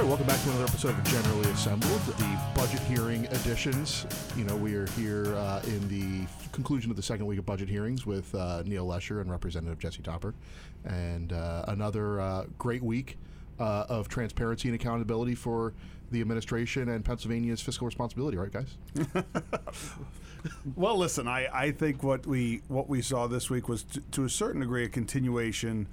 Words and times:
right, 0.00 0.08
welcome 0.08 0.26
back 0.26 0.40
to 0.42 0.48
another 0.48 0.64
episode 0.64 0.96
of 0.96 1.04
Generally 1.04 1.50
Assembled, 1.50 2.00
the 2.00 2.38
budget 2.54 2.80
hearing 2.80 3.26
editions. 3.26 4.06
You 4.34 4.44
know, 4.44 4.56
we 4.56 4.74
are 4.74 4.86
here 4.92 5.34
uh, 5.34 5.60
in 5.66 5.86
the 5.88 6.26
conclusion 6.52 6.90
of 6.90 6.96
the 6.96 7.02
second 7.02 7.26
week 7.26 7.38
of 7.38 7.44
budget 7.44 7.68
hearings 7.68 8.06
with 8.06 8.34
uh, 8.34 8.62
Neil 8.64 8.86
Lesher 8.86 9.20
and 9.20 9.30
Representative 9.30 9.78
Jesse 9.78 10.00
Topper, 10.02 10.32
and 10.86 11.34
uh, 11.34 11.66
another 11.68 12.18
uh, 12.18 12.44
great 12.56 12.82
week 12.82 13.18
uh, 13.58 13.84
of 13.90 14.08
transparency 14.08 14.68
and 14.68 14.74
accountability 14.74 15.34
for 15.34 15.74
the 16.10 16.22
administration 16.22 16.88
and 16.88 17.04
Pennsylvania's 17.04 17.60
fiscal 17.60 17.86
responsibility. 17.86 18.38
Right, 18.38 18.52
guys? 18.52 18.78
Well, 20.76 20.96
listen, 20.96 21.28
I, 21.28 21.46
I 21.52 21.70
think 21.72 22.02
what 22.02 22.26
we 22.26 22.62
what 22.68 22.88
we 22.88 23.02
saw 23.02 23.26
this 23.26 23.50
week 23.50 23.68
was 23.68 23.82
to, 23.82 24.00
to 24.12 24.24
a 24.24 24.30
certain 24.30 24.62
degree 24.62 24.84
a 24.84 24.88
continuation 24.88 25.88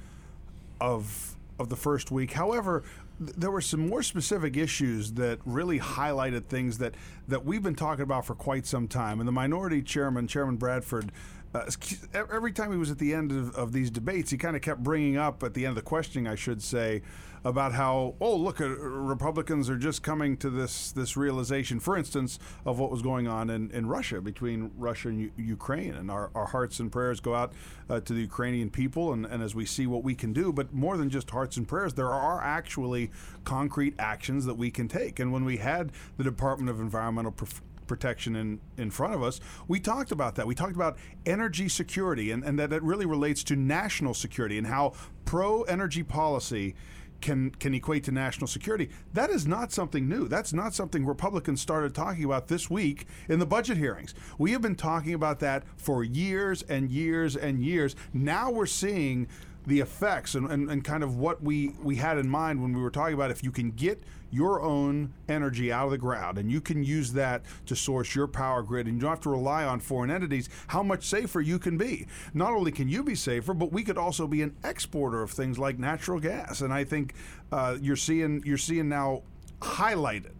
of 0.79 1.35
of 1.59 1.67
the 1.67 1.75
first 1.75 2.11
week. 2.11 2.31
However, 2.33 2.83
there 3.19 3.51
were 3.51 3.61
some 3.61 3.87
more 3.89 4.03
specific 4.03 4.57
issues 4.57 5.13
that 5.13 5.39
really 5.45 5.79
highlighted 5.79 6.45
things 6.45 6.77
that 6.77 6.93
that 7.27 7.43
we've 7.45 7.63
been 7.63 7.75
talking 7.75 8.03
about 8.03 8.25
for 8.25 8.35
quite 8.35 8.65
some 8.65 8.87
time. 8.87 9.19
And 9.19 9.27
the 9.27 9.33
minority 9.33 9.81
chairman, 9.81 10.27
Chairman 10.27 10.57
Bradford. 10.57 11.11
Uh, 11.57 12.23
every 12.31 12.51
time 12.51 12.71
he 12.71 12.77
was 12.77 12.91
at 12.91 12.99
the 12.99 13.13
end 13.13 13.31
of, 13.31 13.55
of 13.55 13.71
these 13.71 13.89
debates, 13.89 14.31
he 14.31 14.37
kind 14.37 14.55
of 14.55 14.61
kept 14.61 14.83
bringing 14.83 15.17
up 15.17 15.43
at 15.43 15.53
the 15.53 15.65
end 15.65 15.71
of 15.71 15.75
the 15.75 15.81
questioning, 15.81 16.27
I 16.27 16.35
should 16.35 16.61
say, 16.61 17.01
about 17.43 17.71
how 17.73 18.15
oh 18.19 18.35
look, 18.35 18.59
uh, 18.59 18.67
Republicans 18.67 19.69
are 19.69 19.77
just 19.77 20.03
coming 20.03 20.37
to 20.37 20.49
this 20.49 20.91
this 20.91 21.15
realization, 21.15 21.79
for 21.79 21.97
instance, 21.97 22.39
of 22.65 22.79
what 22.79 22.91
was 22.91 23.01
going 23.01 23.27
on 23.27 23.49
in, 23.49 23.71
in 23.71 23.87
Russia 23.87 24.21
between 24.21 24.71
Russia 24.75 25.09
and 25.09 25.21
U- 25.21 25.31
Ukraine, 25.37 25.93
and 25.93 26.11
our, 26.11 26.29
our 26.35 26.47
hearts 26.47 26.79
and 26.79 26.91
prayers 26.91 27.19
go 27.19 27.35
out 27.35 27.53
uh, 27.89 27.99
to 28.01 28.13
the 28.13 28.21
Ukrainian 28.21 28.69
people, 28.69 29.13
and, 29.13 29.25
and 29.25 29.41
as 29.41 29.55
we 29.55 29.65
see 29.65 29.87
what 29.87 30.03
we 30.03 30.15
can 30.15 30.33
do, 30.33 30.51
but 30.51 30.73
more 30.73 30.97
than 30.97 31.09
just 31.09 31.29
hearts 31.29 31.57
and 31.57 31.67
prayers, 31.67 31.93
there 31.93 32.09
are 32.09 32.41
actually 32.41 33.11
concrete 33.43 33.95
actions 33.99 34.45
that 34.45 34.55
we 34.55 34.69
can 34.69 34.87
take, 34.87 35.19
and 35.19 35.31
when 35.31 35.45
we 35.45 35.57
had 35.57 35.91
the 36.17 36.23
Department 36.23 36.69
of 36.69 36.79
Environmental 36.79 37.31
Prof- 37.31 37.61
protection 37.87 38.35
in, 38.35 38.59
in 38.77 38.91
front 38.91 39.13
of 39.13 39.23
us. 39.23 39.39
We 39.67 39.79
talked 39.79 40.11
about 40.11 40.35
that. 40.35 40.47
We 40.47 40.55
talked 40.55 40.75
about 40.75 40.97
energy 41.25 41.69
security 41.69 42.31
and, 42.31 42.43
and 42.43 42.59
that 42.59 42.73
it 42.73 42.83
really 42.83 43.05
relates 43.05 43.43
to 43.45 43.55
national 43.55 44.13
security 44.13 44.57
and 44.57 44.67
how 44.67 44.93
pro 45.25 45.63
energy 45.63 46.03
policy 46.03 46.75
can 47.21 47.51
can 47.51 47.73
equate 47.73 48.03
to 48.03 48.11
national 48.11 48.47
security. 48.47 48.89
That 49.13 49.29
is 49.29 49.47
not 49.47 49.71
something 49.71 50.07
new. 50.07 50.27
That's 50.27 50.53
not 50.53 50.73
something 50.73 51.05
Republicans 51.05 51.61
started 51.61 51.95
talking 51.95 52.23
about 52.23 52.47
this 52.47 52.69
week 52.69 53.07
in 53.27 53.39
the 53.39 53.45
budget 53.45 53.77
hearings. 53.77 54.13
We 54.37 54.51
have 54.51 54.61
been 54.61 54.75
talking 54.75 55.13
about 55.13 55.39
that 55.39 55.63
for 55.77 56.03
years 56.03 56.61
and 56.63 56.89
years 56.91 57.35
and 57.35 57.63
years. 57.63 57.95
Now 58.13 58.51
we're 58.51 58.65
seeing 58.65 59.27
the 59.67 59.81
effects 59.81 60.33
and, 60.33 60.49
and, 60.49 60.71
and 60.71 60.83
kind 60.83 61.03
of 61.03 61.17
what 61.17 61.43
we, 61.43 61.73
we 61.83 61.97
had 61.97 62.17
in 62.17 62.27
mind 62.27 62.61
when 62.61 62.73
we 62.73 62.81
were 62.81 62.89
talking 62.89 63.13
about 63.13 63.29
if 63.29 63.43
you 63.43 63.51
can 63.51 63.69
get 63.71 64.01
your 64.31 64.61
own 64.61 65.13
energy 65.27 65.71
out 65.71 65.85
of 65.85 65.91
the 65.91 65.97
ground 65.97 66.37
and 66.37 66.49
you 66.49 66.61
can 66.61 66.83
use 66.83 67.13
that 67.13 67.43
to 67.65 67.75
source 67.75 68.15
your 68.15 68.27
power 68.27 68.63
grid 68.63 68.87
and 68.87 68.95
you 68.95 69.01
don't 69.01 69.09
have 69.09 69.19
to 69.19 69.29
rely 69.29 69.65
on 69.65 69.79
foreign 69.79 70.09
entities, 70.09 70.49
how 70.67 70.81
much 70.81 71.03
safer 71.03 71.41
you 71.41 71.59
can 71.59 71.77
be. 71.77 72.07
Not 72.33 72.53
only 72.53 72.71
can 72.71 72.87
you 72.87 73.03
be 73.03 73.15
safer, 73.15 73.53
but 73.53 73.71
we 73.73 73.83
could 73.83 73.97
also 73.97 74.25
be 74.25 74.41
an 74.41 74.55
exporter 74.63 75.21
of 75.21 75.31
things 75.31 75.59
like 75.59 75.77
natural 75.77 76.19
gas. 76.19 76.61
And 76.61 76.73
I 76.73 76.85
think 76.85 77.13
uh, 77.51 77.77
you're 77.81 77.95
seeing 77.97 78.41
you're 78.45 78.57
seeing 78.57 78.87
now 78.87 79.23
highlighted 79.61 80.31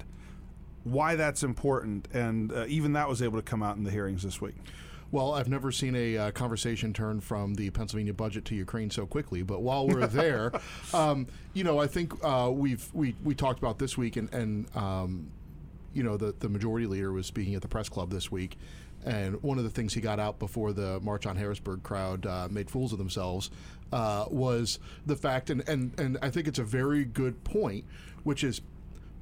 why 0.83 1.16
that's 1.16 1.44
important, 1.44 2.08
and 2.14 2.52
uh, 2.52 2.66
even 2.67 2.94
that 2.94 3.09
was 3.09 3.22
able 3.22 3.38
to 3.38 3.44
come 3.44 3.61
out 3.61 3.75
in 3.75 3.83
the 3.83 3.92
hearings 3.92 4.23
this 4.23 4.39
week. 4.39 4.55
Well, 5.11 5.33
I've 5.33 5.47
never 5.47 5.72
seen 5.72 5.95
a 5.95 6.17
uh, 6.17 6.31
conversation 6.31 6.91
turn 6.94 7.22
from 7.22 7.55
the 7.55 7.69
Pennsylvania 7.69 8.13
budget 8.13 8.44
to 8.45 8.55
Ukraine 8.55 8.89
so 8.89 9.05
quickly. 9.05 9.41
But 9.41 9.61
while 9.61 9.88
we're 9.88 10.08
there, 10.08 10.52
um, 10.94 11.27
you 11.53 11.64
know, 11.64 11.80
I 11.80 11.88
think 11.88 12.14
uh, 12.23 12.52
we've 12.53 12.88
we, 12.94 13.16
we 13.23 13.33
talked 13.33 13.59
about 13.59 13.80
this 13.80 13.97
week, 13.97 14.17
and, 14.17 14.33
and 14.33 14.75
um, 14.75 15.31
you 15.94 16.03
know, 16.03 16.17
the 16.17 16.36
the 16.39 16.49
majority 16.49 16.87
leader 16.87 17.11
was 17.11 17.26
speaking 17.26 17.55
at 17.55 17.61
the 17.61 17.67
press 17.67 17.87
club 17.87 18.09
this 18.11 18.31
week, 18.31 18.58
and 19.05 19.42
one 19.42 19.58
of 19.58 19.64
the 19.64 19.70
things 19.70 19.93
he 19.93 20.02
got 20.02 20.20
out 20.20 20.39
before 20.39 20.73
the 20.73 20.99
March 20.99 21.26
on 21.26 21.37
Harrisburg 21.37 21.83
crowd 21.83 22.26
uh, 22.26 22.48
made 22.52 22.70
fools 22.70 22.92
of 22.92 22.98
themselves 22.98 23.49
uh, 23.93 24.26
was 24.30 24.80
the 25.05 25.15
fact, 25.15 25.49
and, 25.49 25.67
and 25.70 25.98
and 25.98 26.17
I 26.21 26.30
think 26.30 26.48
it's 26.48 26.60
a 26.60 26.65
very 26.65 27.05
good 27.05 27.45
point, 27.45 27.86
which 28.23 28.43
is 28.43 28.61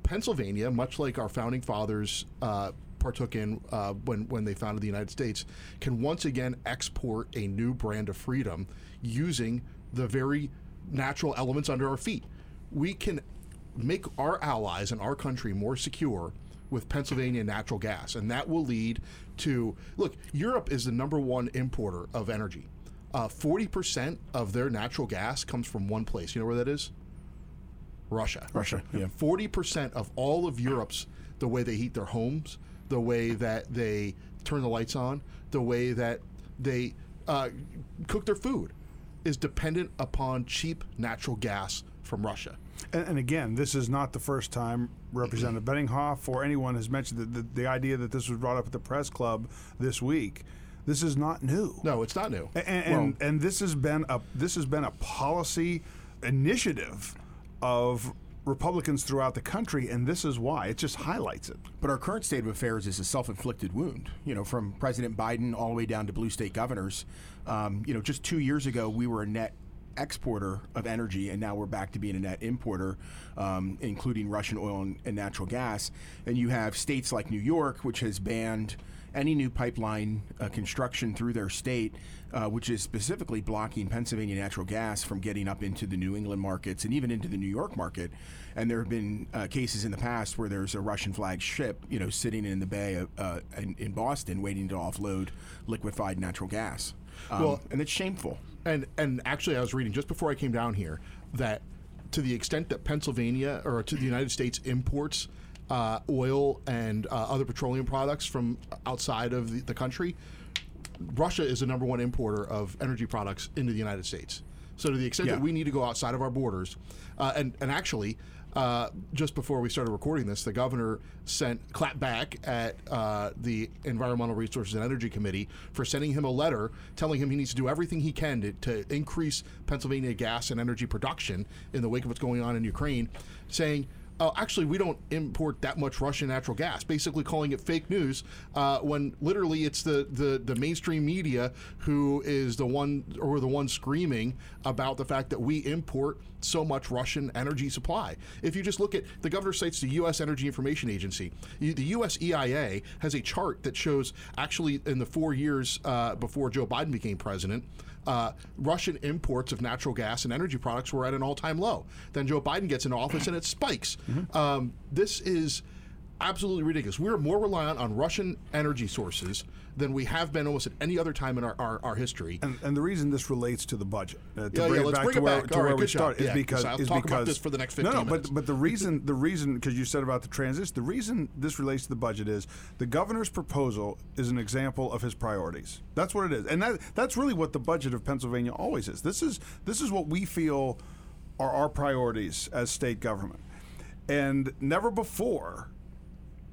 Pennsylvania, 0.01 0.71
much 0.71 0.97
like 0.97 1.19
our 1.19 1.29
founding 1.29 1.61
fathers 1.61 2.25
uh, 2.41 2.71
partook 3.05 3.35
in 3.35 3.61
uh, 3.71 3.93
when 4.05 4.27
when 4.29 4.43
they 4.43 4.55
founded 4.55 4.81
the 4.81 4.87
United 4.87 5.11
States, 5.11 5.45
can 5.79 6.01
once 6.01 6.25
again 6.25 6.55
export 6.65 7.27
a 7.35 7.45
new 7.47 7.71
brand 7.71 8.09
of 8.09 8.17
freedom 8.17 8.67
using 9.03 9.61
the 9.93 10.07
very 10.07 10.49
natural 10.91 11.35
elements 11.37 11.69
under 11.69 11.87
our 11.87 11.97
feet. 11.97 12.23
We 12.71 12.95
can 12.95 13.21
make 13.77 14.05
our 14.17 14.43
allies 14.43 14.91
and 14.91 14.99
our 14.99 15.15
country 15.15 15.53
more 15.53 15.75
secure 15.75 16.33
with 16.71 16.89
Pennsylvania 16.89 17.43
natural 17.43 17.79
gas, 17.79 18.15
and 18.15 18.31
that 18.31 18.49
will 18.49 18.65
lead 18.65 19.01
to 19.37 19.75
look. 19.97 20.15
Europe 20.33 20.71
is 20.71 20.85
the 20.85 20.91
number 20.91 21.19
one 21.19 21.51
importer 21.53 22.07
of 22.11 22.29
energy. 22.31 22.65
Uh, 23.13 23.27
forty 23.27 23.67
percent 23.67 24.19
of 24.33 24.51
their 24.51 24.71
natural 24.71 25.05
gas 25.05 25.43
comes 25.43 25.67
from 25.67 25.87
one 25.87 26.05
place. 26.05 26.33
You 26.33 26.41
know 26.41 26.47
where 26.47 26.55
that 26.55 26.67
is? 26.67 26.91
Russia. 28.09 28.47
Russia, 28.53 28.81
yeah. 28.93 29.07
Forty 29.15 29.47
percent 29.47 29.93
of 29.93 30.09
all 30.15 30.47
of 30.47 30.59
Europe's 30.59 31.05
the 31.37 31.47
way 31.47 31.63
they 31.63 31.75
heat 31.75 31.93
their 31.93 32.05
homes, 32.05 32.57
the 32.89 32.99
way 32.99 33.31
that 33.31 33.73
they 33.73 34.15
turn 34.43 34.61
the 34.61 34.69
lights 34.69 34.95
on, 34.95 35.21
the 35.51 35.61
way 35.61 35.91
that 35.93 36.19
they 36.59 36.93
uh, 37.27 37.49
cook 38.07 38.25
their 38.25 38.35
food, 38.35 38.71
is 39.23 39.37
dependent 39.37 39.91
upon 39.99 40.45
cheap 40.45 40.83
natural 40.97 41.35
gas 41.37 41.83
from 42.03 42.25
Russia. 42.25 42.57
And, 42.93 43.07
and 43.07 43.17
again, 43.17 43.55
this 43.55 43.75
is 43.75 43.89
not 43.89 44.13
the 44.13 44.19
first 44.19 44.51
time 44.51 44.89
Representative 45.13 45.63
Benninghoff 45.65 46.29
or 46.29 46.43
anyone 46.43 46.75
has 46.75 46.89
mentioned 46.89 47.19
the, 47.19 47.41
the, 47.41 47.47
the 47.61 47.67
idea 47.67 47.97
that 47.97 48.11
this 48.11 48.29
was 48.29 48.37
brought 48.37 48.57
up 48.57 48.67
at 48.67 48.71
the 48.71 48.79
press 48.79 49.09
club 49.09 49.49
this 49.79 50.01
week. 50.01 50.43
This 50.85 51.01
is 51.01 51.17
not 51.17 51.41
new. 51.41 51.79
No, 51.83 52.03
it's 52.03 52.15
not 52.15 52.29
new. 52.29 52.47
And, 52.53 52.67
and, 52.67 53.17
and 53.19 53.41
this 53.41 53.59
has 53.59 53.73
been 53.73 54.05
a 54.07 54.21
this 54.35 54.53
has 54.53 54.67
been 54.67 54.83
a 54.83 54.91
policy 54.91 55.81
initiative 56.21 57.15
of 57.61 58.13
Republicans 58.45 59.03
throughout 59.03 59.33
the 59.33 59.41
country, 59.41 59.89
and 59.89 60.05
this 60.05 60.23
is 60.23 60.37
why. 60.37 60.67
It 60.67 60.77
just 60.77 60.95
highlights 60.95 61.49
it. 61.49 61.57
But 61.81 61.89
our 61.89 61.97
current 61.97 62.25
state 62.25 62.39
of 62.39 62.47
affairs 62.47 62.85
is 62.85 62.99
a 62.99 63.03
self-inflicted 63.03 63.73
wound. 63.73 64.09
You 64.23 64.35
know, 64.35 64.43
from 64.43 64.73
President 64.73 65.17
Biden 65.17 65.55
all 65.55 65.69
the 65.69 65.73
way 65.73 65.85
down 65.87 66.05
to 66.07 66.13
blue 66.13 66.29
state 66.29 66.53
governors. 66.53 67.05
Um, 67.47 67.83
you 67.87 67.93
know, 67.93 68.01
just 68.01 68.23
two 68.23 68.39
years 68.39 68.67
ago, 68.67 68.87
we 68.87 69.07
were 69.07 69.23
a 69.23 69.27
net 69.27 69.53
exporter 69.97 70.59
of 70.75 70.85
energy, 70.85 71.29
and 71.29 71.39
now 71.39 71.55
we're 71.55 71.65
back 71.65 71.91
to 71.93 71.99
being 71.99 72.15
a 72.15 72.19
net 72.19 72.43
importer, 72.43 72.97
um, 73.37 73.77
including 73.81 74.29
Russian 74.29 74.57
oil 74.57 74.81
and, 74.81 74.99
and 75.05 75.15
natural 75.15 75.47
gas. 75.47 75.89
And 76.25 76.37
you 76.37 76.49
have 76.49 76.77
states 76.77 77.11
like 77.11 77.31
New 77.31 77.39
York, 77.39 77.83
which 77.83 78.01
has 78.01 78.19
banned 78.19 78.75
any 79.15 79.33
new 79.33 79.49
pipeline 79.49 80.21
uh, 80.39 80.49
construction 80.49 81.13
through 81.13 81.33
their 81.33 81.49
state, 81.49 81.95
uh, 82.33 82.47
which 82.47 82.69
is 82.69 82.81
specifically 82.81 83.41
blocking 83.41 83.87
Pennsylvania 83.87 84.35
natural 84.35 84.65
gas 84.65 85.03
from 85.03 85.19
getting 85.19 85.47
up 85.47 85.63
into 85.63 85.87
the 85.87 85.97
New 85.97 86.15
England 86.15 86.41
markets 86.41 86.83
and 86.83 86.93
even 86.93 87.09
into 87.09 87.27
the 87.27 87.37
New 87.37 87.47
York 87.47 87.75
market. 87.77 88.11
And 88.55 88.69
there 88.69 88.79
have 88.79 88.89
been 88.89 89.27
uh, 89.33 89.47
cases 89.47 89.85
in 89.85 89.91
the 89.91 89.97
past 89.97 90.37
where 90.37 90.49
there's 90.49 90.75
a 90.75 90.81
Russian 90.81 91.13
flag 91.13 91.41
ship, 91.41 91.85
you 91.89 91.99
know, 91.99 92.09
sitting 92.09 92.45
in 92.45 92.59
the 92.59 92.65
bay 92.65 93.05
uh, 93.17 93.39
in, 93.57 93.75
in, 93.79 93.91
Boston 93.93 94.41
waiting 94.41 94.67
to 94.67 94.75
offload 94.75 95.29
liquefied 95.67 96.19
natural 96.19 96.49
gas. 96.49 96.93
Um, 97.31 97.43
well, 97.43 97.61
and 97.71 97.81
it's 97.81 97.91
shameful. 97.91 98.37
And 98.65 98.85
and 98.97 99.21
actually, 99.25 99.57
I 99.57 99.61
was 99.61 99.73
reading 99.73 99.93
just 99.93 100.07
before 100.07 100.31
I 100.31 100.35
came 100.35 100.51
down 100.51 100.73
here 100.73 100.99
that 101.33 101.61
to 102.11 102.21
the 102.21 102.33
extent 102.33 102.69
that 102.69 102.83
Pennsylvania 102.83 103.61
or 103.65 103.83
to 103.83 103.95
the 103.95 104.03
United 104.03 104.31
States 104.31 104.59
imports 104.63 105.27
uh, 105.69 105.99
oil 106.09 106.61
and 106.67 107.07
uh, 107.07 107.27
other 107.29 107.45
petroleum 107.45 107.85
products 107.85 108.25
from 108.25 108.57
outside 108.85 109.33
of 109.33 109.51
the, 109.51 109.61
the, 109.61 109.73
country, 109.73 110.15
Russia 111.15 111.43
is 111.43 111.61
the 111.61 111.65
number 111.65 111.85
one 111.85 111.99
importer 111.99 112.47
of 112.47 112.77
energy 112.81 113.05
products 113.05 113.49
into 113.55 113.71
the 113.71 113.77
United 113.77 114.05
States. 114.05 114.43
So 114.77 114.89
to 114.89 114.97
the 114.97 115.05
extent 115.05 115.29
yeah. 115.29 115.35
that 115.35 115.41
we 115.41 115.51
need 115.51 115.65
to 115.65 115.71
go 115.71 115.83
outside 115.83 116.13
of 116.13 116.21
our 116.21 116.29
borders, 116.29 116.77
uh, 117.17 117.33
and 117.35 117.53
and 117.61 117.71
actually. 117.71 118.17
Uh, 118.55 118.89
just 119.13 119.35
before 119.35 119.59
we 119.59 119.67
started 119.67 119.91
recording 119.91 120.25
this, 120.25 120.45
the 120.45 120.53
governor 120.53 121.01
sent 121.25 121.59
clap 121.73 121.99
back 121.99 122.37
at 122.45 122.77
uh, 122.89 123.31
the 123.35 123.69
Environmental 123.83 124.33
Resources 124.33 124.75
and 124.75 124.81
Energy 124.81 125.09
Committee 125.09 125.49
for 125.73 125.83
sending 125.83 126.13
him 126.13 126.23
a 126.23 126.29
letter 126.29 126.71
telling 126.95 127.19
him 127.19 127.29
he 127.29 127.35
needs 127.35 127.49
to 127.49 127.55
do 127.57 127.67
everything 127.67 127.99
he 127.99 128.13
can 128.13 128.39
to, 128.39 128.53
to 128.53 128.95
increase 128.95 129.43
Pennsylvania 129.67 130.13
gas 130.13 130.51
and 130.51 130.61
energy 130.61 130.85
production 130.85 131.45
in 131.73 131.81
the 131.81 131.89
wake 131.89 132.05
of 132.05 132.09
what's 132.09 132.21
going 132.21 132.41
on 132.41 132.55
in 132.55 132.63
Ukraine, 132.63 133.09
saying 133.49 133.89
uh, 134.19 134.31
actually, 134.37 134.65
we 134.65 134.77
don't 134.77 134.97
import 135.11 135.61
that 135.61 135.77
much 135.77 135.99
Russian 135.99 136.29
natural 136.29 136.55
gas, 136.55 136.83
basically 136.83 137.23
calling 137.23 137.51
it 137.51 137.59
fake 137.59 137.89
news 137.89 138.23
uh, 138.55 138.79
when 138.79 139.13
literally 139.21 139.65
it's 139.65 139.83
the, 139.83 140.07
the, 140.11 140.41
the 140.43 140.55
mainstream 140.55 141.05
media 141.05 141.51
who 141.79 142.21
is 142.25 142.55
the 142.55 142.65
one 142.65 143.03
or 143.19 143.39
the 143.39 143.47
one 143.47 143.67
screaming 143.67 144.37
about 144.63 144.95
the 144.97 145.05
fact 145.05 145.29
that 145.29 145.39
we 145.39 145.57
import 145.65 146.19
so 146.39 146.63
much 146.63 146.89
Russian 146.89 147.31
energy 147.35 147.69
supply. 147.69 148.15
If 148.41 148.55
you 148.55 148.63
just 148.63 148.79
look 148.79 148.95
at 148.95 149.03
the 149.21 149.29
governor 149.29 149.53
cites 149.53 149.81
the 149.81 149.89
U.S. 149.89 150.21
Energy 150.21 150.47
Information 150.47 150.89
Agency, 150.89 151.31
the 151.59 151.83
U.S. 151.83 152.17
EIA 152.21 152.81
has 152.99 153.15
a 153.15 153.21
chart 153.21 153.63
that 153.63 153.75
shows 153.75 154.13
actually 154.37 154.81
in 154.85 154.99
the 154.99 155.05
four 155.05 155.33
years 155.33 155.79
uh, 155.83 156.15
before 156.15 156.49
Joe 156.49 156.65
Biden 156.65 156.91
became 156.91 157.17
president, 157.17 157.65
uh, 158.07 158.31
Russian 158.57 158.97
imports 159.01 159.51
of 159.51 159.61
natural 159.61 159.93
gas 159.93 160.25
and 160.25 160.33
energy 160.33 160.57
products 160.57 160.93
were 160.93 161.05
at 161.05 161.13
an 161.13 161.23
all 161.23 161.35
time 161.35 161.57
low. 161.57 161.85
Then 162.13 162.27
Joe 162.27 162.41
Biden 162.41 162.67
gets 162.67 162.85
into 162.85 162.97
office 162.97 163.27
and 163.27 163.35
it 163.35 163.43
spikes 163.43 163.97
Um, 164.33 164.73
this 164.91 165.19
is 165.21 165.61
absolutely 166.21 166.63
ridiculous. 166.63 166.99
We're 166.99 167.17
more 167.17 167.39
reliant 167.39 167.77
on 167.79 167.95
Russian 167.95 168.37
energy 168.53 168.87
sources 168.87 169.43
than 169.77 169.91
we 169.91 170.05
have 170.05 170.31
been 170.31 170.47
almost 170.47 170.67
at 170.67 170.71
any 170.79 170.97
other 170.97 171.11
time 171.11 171.37
in 171.37 171.43
our, 171.43 171.53
our, 171.59 171.81
our 171.83 171.95
history. 171.95 172.39
And, 172.41 172.57
and 172.63 172.77
the 172.77 172.81
reason 172.81 173.09
this 173.09 173.29
relates 173.29 173.65
to 173.65 173.75
the 173.75 173.83
budget, 173.83 174.21
uh, 174.37 174.47
to 174.47 174.61
Yeah, 174.61 174.67
bring 174.69 174.81
yeah, 174.83 174.87
it 174.87 174.93
back 174.93 175.03
bring 175.03 175.13
to 175.15 175.19
it 175.19 175.23
where, 175.23 175.41
back. 175.41 175.49
to 175.51 175.57
where 175.57 175.65
right, 175.67 175.77
we 175.77 175.87
started, 175.87 176.21
is 176.21 176.27
Yeah, 176.27 176.33
because 176.33 176.63
'cause 176.63 176.65
I'll 176.65 176.79
is 176.81 176.87
talk 176.87 177.03
because 177.03 177.11
about 177.17 177.25
this 177.25 177.37
for 177.37 177.49
the 177.49 177.57
next 177.57 177.77
no, 177.79 177.83
15 177.83 177.93
no, 177.99 178.05
minutes. 178.05 178.29
but 178.29 178.33
but 178.35 178.45
the 178.47 178.53
reason 178.67 179.05
the 179.05 179.13
reason 179.13 179.55
because 179.55 179.77
you 179.77 179.83
said 179.83 180.01
about 180.01 180.21
the 180.21 180.29
transition, 180.29 180.71
the 180.73 180.81
reason 180.81 181.27
this 181.35 181.59
relates 181.59 181.83
to 181.83 181.89
the 181.89 181.97
budget 181.97 182.29
is 182.29 182.47
the 182.77 182.85
governor's 182.85 183.27
proposal 183.27 183.97
is 184.15 184.29
an 184.29 184.37
example 184.37 184.93
of 184.93 185.01
his 185.01 185.13
priorities. 185.13 185.81
That's 185.93 186.15
what 186.15 186.31
it 186.31 186.31
is, 186.31 186.45
and 186.45 186.61
that 186.63 186.79
that's 186.95 187.17
really 187.17 187.33
what 187.33 187.51
the 187.51 187.59
budget 187.59 187.93
of 187.93 188.05
Pennsylvania 188.05 188.53
always 188.53 188.87
is. 188.87 189.01
This 189.01 189.21
is 189.21 189.41
this 189.65 189.81
is 189.81 189.91
what 189.91 190.07
we 190.07 190.23
feel 190.23 190.79
are 191.37 191.51
our 191.51 191.67
priorities 191.67 192.47
as 192.53 192.71
state 192.71 193.01
government, 193.01 193.41
and 194.07 194.53
never 194.59 194.91
before 194.91 195.69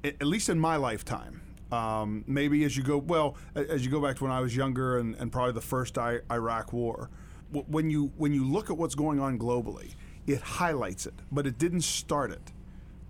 at 0.03 0.25
least 0.25 0.49
in 0.49 0.59
my 0.59 0.75
lifetime. 0.75 1.41
Um, 1.71 2.23
maybe 2.27 2.63
as 2.65 2.77
you 2.77 2.83
go 2.83 2.97
well, 2.97 3.35
as 3.55 3.83
you 3.83 3.89
go 3.89 3.99
back 3.99 4.17
to 4.17 4.23
when 4.23 4.31
I 4.31 4.41
was 4.41 4.55
younger 4.55 4.99
and, 4.99 5.15
and 5.15 5.31
probably 5.31 5.53
the 5.53 5.61
first 5.61 5.97
I, 5.97 6.19
Iraq 6.31 6.71
War, 6.71 7.09
when 7.51 7.89
you 7.89 8.11
when 8.17 8.33
you 8.33 8.45
look 8.45 8.69
at 8.69 8.77
what's 8.77 8.95
going 8.95 9.19
on 9.19 9.39
globally, 9.39 9.95
it 10.27 10.39
highlights 10.41 11.05
it, 11.05 11.15
but 11.31 11.47
it 11.47 11.57
didn't 11.57 11.81
start 11.81 12.31
it. 12.31 12.51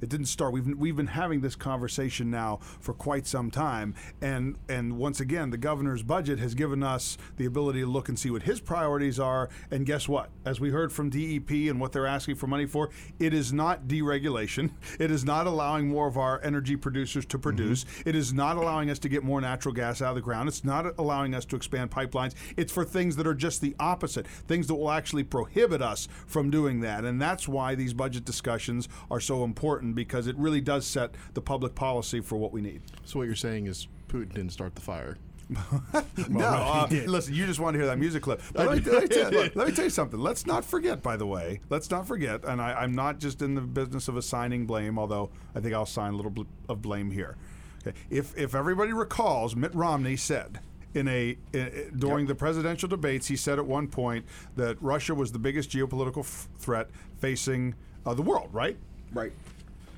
It 0.03 0.09
didn't 0.09 0.25
start. 0.25 0.51
We've 0.51 0.67
we've 0.77 0.97
been 0.97 1.07
having 1.07 1.39
this 1.39 1.55
conversation 1.55 2.29
now 2.29 2.59
for 2.81 2.93
quite 2.93 3.25
some 3.25 3.49
time, 3.49 3.95
and 4.21 4.57
and 4.67 4.97
once 4.97 5.21
again, 5.21 5.49
the 5.49 5.57
governor's 5.57 6.03
budget 6.03 6.39
has 6.39 6.55
given 6.55 6.83
us 6.83 7.17
the 7.37 7.45
ability 7.45 7.79
to 7.79 7.85
look 7.85 8.09
and 8.09 8.19
see 8.19 8.29
what 8.29 8.43
his 8.43 8.59
priorities 8.59 9.17
are. 9.17 9.47
And 9.71 9.85
guess 9.85 10.09
what? 10.09 10.29
As 10.43 10.59
we 10.59 10.71
heard 10.71 10.91
from 10.91 11.09
DEP 11.09 11.69
and 11.69 11.79
what 11.79 11.93
they're 11.93 12.05
asking 12.05 12.35
for 12.35 12.47
money 12.47 12.65
for, 12.65 12.89
it 13.17 13.33
is 13.33 13.53
not 13.53 13.87
deregulation. 13.87 14.71
It 14.99 15.09
is 15.09 15.23
not 15.23 15.47
allowing 15.47 15.87
more 15.87 16.07
of 16.07 16.17
our 16.17 16.41
energy 16.43 16.75
producers 16.75 17.25
to 17.27 17.37
mm-hmm. 17.37 17.43
produce. 17.43 17.85
It 18.05 18.15
is 18.15 18.33
not 18.33 18.57
allowing 18.57 18.89
us 18.89 18.99
to 18.99 19.09
get 19.09 19.23
more 19.23 19.39
natural 19.39 19.73
gas 19.73 20.01
out 20.01 20.09
of 20.09 20.15
the 20.15 20.21
ground. 20.21 20.49
It's 20.49 20.65
not 20.65 20.85
allowing 20.97 21.33
us 21.33 21.45
to 21.45 21.55
expand 21.55 21.91
pipelines. 21.91 22.33
It's 22.57 22.73
for 22.73 22.83
things 22.83 23.15
that 23.15 23.25
are 23.25 23.33
just 23.33 23.61
the 23.61 23.73
opposite, 23.79 24.27
things 24.27 24.67
that 24.67 24.75
will 24.75 24.91
actually 24.91 25.23
prohibit 25.23 25.81
us 25.81 26.09
from 26.27 26.49
doing 26.49 26.81
that. 26.81 27.05
And 27.05 27.21
that's 27.21 27.47
why 27.47 27.75
these 27.75 27.93
budget 27.93 28.25
discussions 28.25 28.89
are 29.09 29.21
so 29.21 29.45
important 29.45 29.92
because 29.93 30.27
it 30.27 30.35
really 30.37 30.61
does 30.61 30.85
set 30.85 31.15
the 31.33 31.41
public 31.41 31.75
policy 31.75 32.21
for 32.21 32.37
what 32.37 32.51
we 32.51 32.61
need. 32.61 32.81
So 33.05 33.19
what 33.19 33.25
you're 33.25 33.35
saying 33.35 33.67
is 33.67 33.87
Putin 34.07 34.33
didn't 34.33 34.51
start 34.51 34.75
the 34.75 34.81
fire. 34.81 35.17
no, 36.29 36.45
uh, 36.45 36.87
listen, 37.05 37.33
you 37.33 37.45
just 37.45 37.59
want 37.59 37.73
to 37.73 37.79
hear 37.79 37.87
that 37.87 37.99
music 37.99 38.23
clip. 38.23 38.41
Let, 38.53 38.71
me, 38.71 38.91
let, 38.91 39.03
me 39.03 39.07
tell, 39.07 39.31
look, 39.31 39.55
let 39.55 39.67
me 39.67 39.73
tell 39.73 39.85
you 39.85 39.91
something. 39.91 40.19
Let's 40.19 40.45
not 40.45 40.63
forget, 40.63 41.03
by 41.03 41.17
the 41.17 41.27
way, 41.27 41.59
let's 41.69 41.89
not 41.91 42.07
forget, 42.07 42.45
and 42.45 42.61
I, 42.61 42.73
I'm 42.73 42.93
not 42.93 43.19
just 43.19 43.41
in 43.41 43.55
the 43.55 43.61
business 43.61 44.07
of 44.07 44.17
assigning 44.17 44.65
blame, 44.65 44.97
although 44.97 45.29
I 45.53 45.59
think 45.59 45.73
I'll 45.73 45.83
assign 45.83 46.13
a 46.13 46.15
little 46.15 46.31
bit 46.31 46.47
of 46.69 46.81
blame 46.81 47.11
here. 47.11 47.37
Okay. 47.85 47.97
If, 48.09 48.37
if 48.37 48.55
everybody 48.55 48.93
recalls, 48.93 49.55
Mitt 49.55 49.75
Romney 49.75 50.15
said, 50.15 50.59
in 50.93 51.07
a 51.07 51.37
in, 51.53 51.91
during 51.97 52.27
the 52.27 52.35
presidential 52.35 52.87
debates, 52.87 53.27
he 53.27 53.35
said 53.35 53.57
at 53.57 53.65
one 53.65 53.87
point 53.87 54.25
that 54.55 54.81
Russia 54.81 55.15
was 55.15 55.31
the 55.31 55.39
biggest 55.39 55.71
geopolitical 55.71 56.19
f- 56.19 56.47
threat 56.57 56.89
facing 57.17 57.75
uh, 58.05 58.13
the 58.13 58.21
world. 58.21 58.49
Right? 58.51 58.77
Right. 59.11 59.33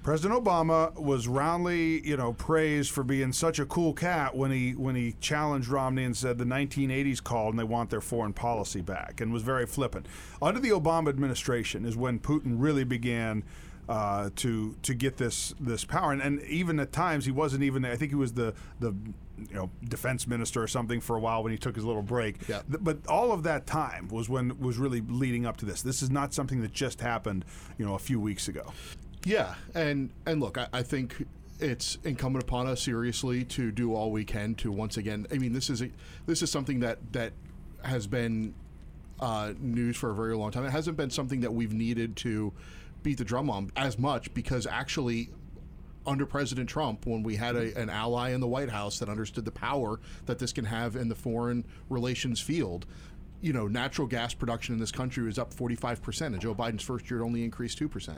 President 0.06 0.46
Obama 0.46 0.94
was 0.94 1.28
roundly, 1.28 2.07
you 2.07 2.16
know, 2.16 2.31
praised 2.31 2.92
for 2.92 3.04
being 3.04 3.34
such 3.34 3.57
a 3.57 3.66
cool 3.66 3.92
cat 3.92 4.36
when 4.36 4.52
he 4.52 4.74
when 4.74 4.94
he 4.94 5.16
challenged 5.19 5.68
Romney 5.68 6.04
and 6.04 6.16
said 6.16 6.38
the 6.38 6.46
1980s 6.46 7.24
called 7.24 7.54
and 7.54 7.60
they 7.60 7.63
want 7.63 7.90
their 7.90 8.02
foreign 8.02 8.31
policy 8.31 8.81
back, 8.81 9.19
and 9.19 9.34
was 9.34 9.42
very 9.42 9.66
flippant. 9.66 10.06
Under 10.44 10.60
the 10.60 10.69
Obama 10.69 11.10
administration 11.10 11.86
is 11.86 11.98
when 11.98 12.19
Putin 12.19 12.57
really 12.57 12.84
began. 12.84 13.44
Uh, 13.88 14.31
to 14.36 14.75
to 14.81 14.96
get 14.96 15.18
this 15.18 15.54
this 15.60 15.86
power 15.86 16.12
and, 16.12 16.19
and 16.19 16.42
even 16.42 16.80
at 16.80 16.92
times 16.92 17.24
he 17.24 17.31
wasn't 17.31 17.62
even 17.62 17.84
there, 17.84 17.92
I 17.92 17.96
think 17.96 18.10
he 18.10 18.16
was 18.16 18.34
the 18.34 18.56
the 18.80 18.96
you 19.38 19.54
know 19.54 19.69
defense 19.88 20.25
minister 20.25 20.63
or 20.63 20.68
something 20.68 21.00
for 21.00 21.16
a 21.16 21.19
while 21.19 21.44
when 21.44 21.52
he 21.52 21.57
took 21.60 21.75
his 21.75 21.86
little 21.86 22.02
break. 22.02 22.48
Yeah. 22.48 22.63
But 22.68 23.06
all 23.06 23.31
of 23.31 23.44
that 23.44 23.68
time 23.68 24.07
was 24.07 24.28
when 24.28 24.57
was 24.60 24.80
really 24.80 25.02
leading 25.02 25.46
up 25.46 25.57
to 25.57 25.66
this. 25.66 25.84
This 25.84 26.02
is 26.02 26.10
not 26.10 26.34
something 26.34 26.63
that 26.63 26.74
just 26.74 27.00
happened, 27.00 27.46
you 27.78 27.86
know, 27.86 27.94
a 27.94 28.00
few 28.00 28.19
weeks 28.19 28.48
ago. 28.48 28.74
Yeah, 29.25 29.56
and 29.74 30.12
and 30.27 30.39
look, 30.39 30.57
I, 30.57 30.68
I 30.72 30.83
think 30.83 31.25
it's 31.60 31.98
incumbent 32.04 32.44
upon 32.44 32.68
us 32.68 32.81
seriously 32.81 33.44
to 33.45 33.72
do 33.72 33.95
all 33.95 34.12
we 34.12 34.24
can 34.24 34.54
to 34.56 34.72
once 34.72 34.98
again. 34.98 35.25
I 35.31 35.39
mean, 35.39 35.51
this 35.51 35.69
is 35.69 35.81
a, 35.81 35.89
this 36.27 36.44
is 36.44 36.51
something 36.51 36.80
that 36.81 37.00
that 37.12 37.33
has 37.83 38.06
been 38.06 38.54
uh, 39.19 39.54
news 39.60 39.98
for 39.98 40.12
a 40.12 40.13
very 40.13 40.36
long 40.36 40.51
time. 40.51 40.63
It 40.63 40.72
hasn't 40.72 40.95
been 40.95 41.10
something 41.10 41.42
that 41.42 41.51
we've 41.51 41.74
needed 41.74 42.16
to 42.18 42.54
beat 43.01 43.18
the 43.18 43.25
drum 43.25 43.50
on 43.50 43.72
as 43.75 44.00
much 44.00 44.33
because 44.33 44.66
actually. 44.66 45.30
Under 46.07 46.28
President 46.28 46.69
Trump, 46.69 47.07
when 47.07 47.24
we 47.24 47.36
had 47.36 47.56
a, 47.56 47.75
an 47.75 47.89
ally 47.89 48.30
in 48.30 48.39
the 48.39 48.48
White 48.48 48.69
House 48.69 49.00
that 49.00 49.10
understood 49.10 49.44
the 49.44 49.50
power 49.50 50.00
that 50.28 50.38
this 50.38 50.54
can 50.54 50.66
have 50.66 50.95
in 50.95 51.10
the 51.10 51.16
foreign 51.16 51.66
relations 51.89 52.39
field, 52.39 52.86
you 53.42 53.54
know, 53.54 53.68
natural 53.68 54.08
gas 54.08 54.34
production 54.34 54.74
in 54.74 54.80
this 54.80 54.92
country 54.92 55.24
was 55.24 55.38
up 55.38 55.54
45%, 55.54 56.28
and 56.28 56.42
Joe 56.42 56.56
Biden's 56.56 56.84
first 56.84 57.10
year 57.10 57.22
it 57.22 57.26
only 57.26 57.44
increased 57.44 57.80
2%. 57.80 58.18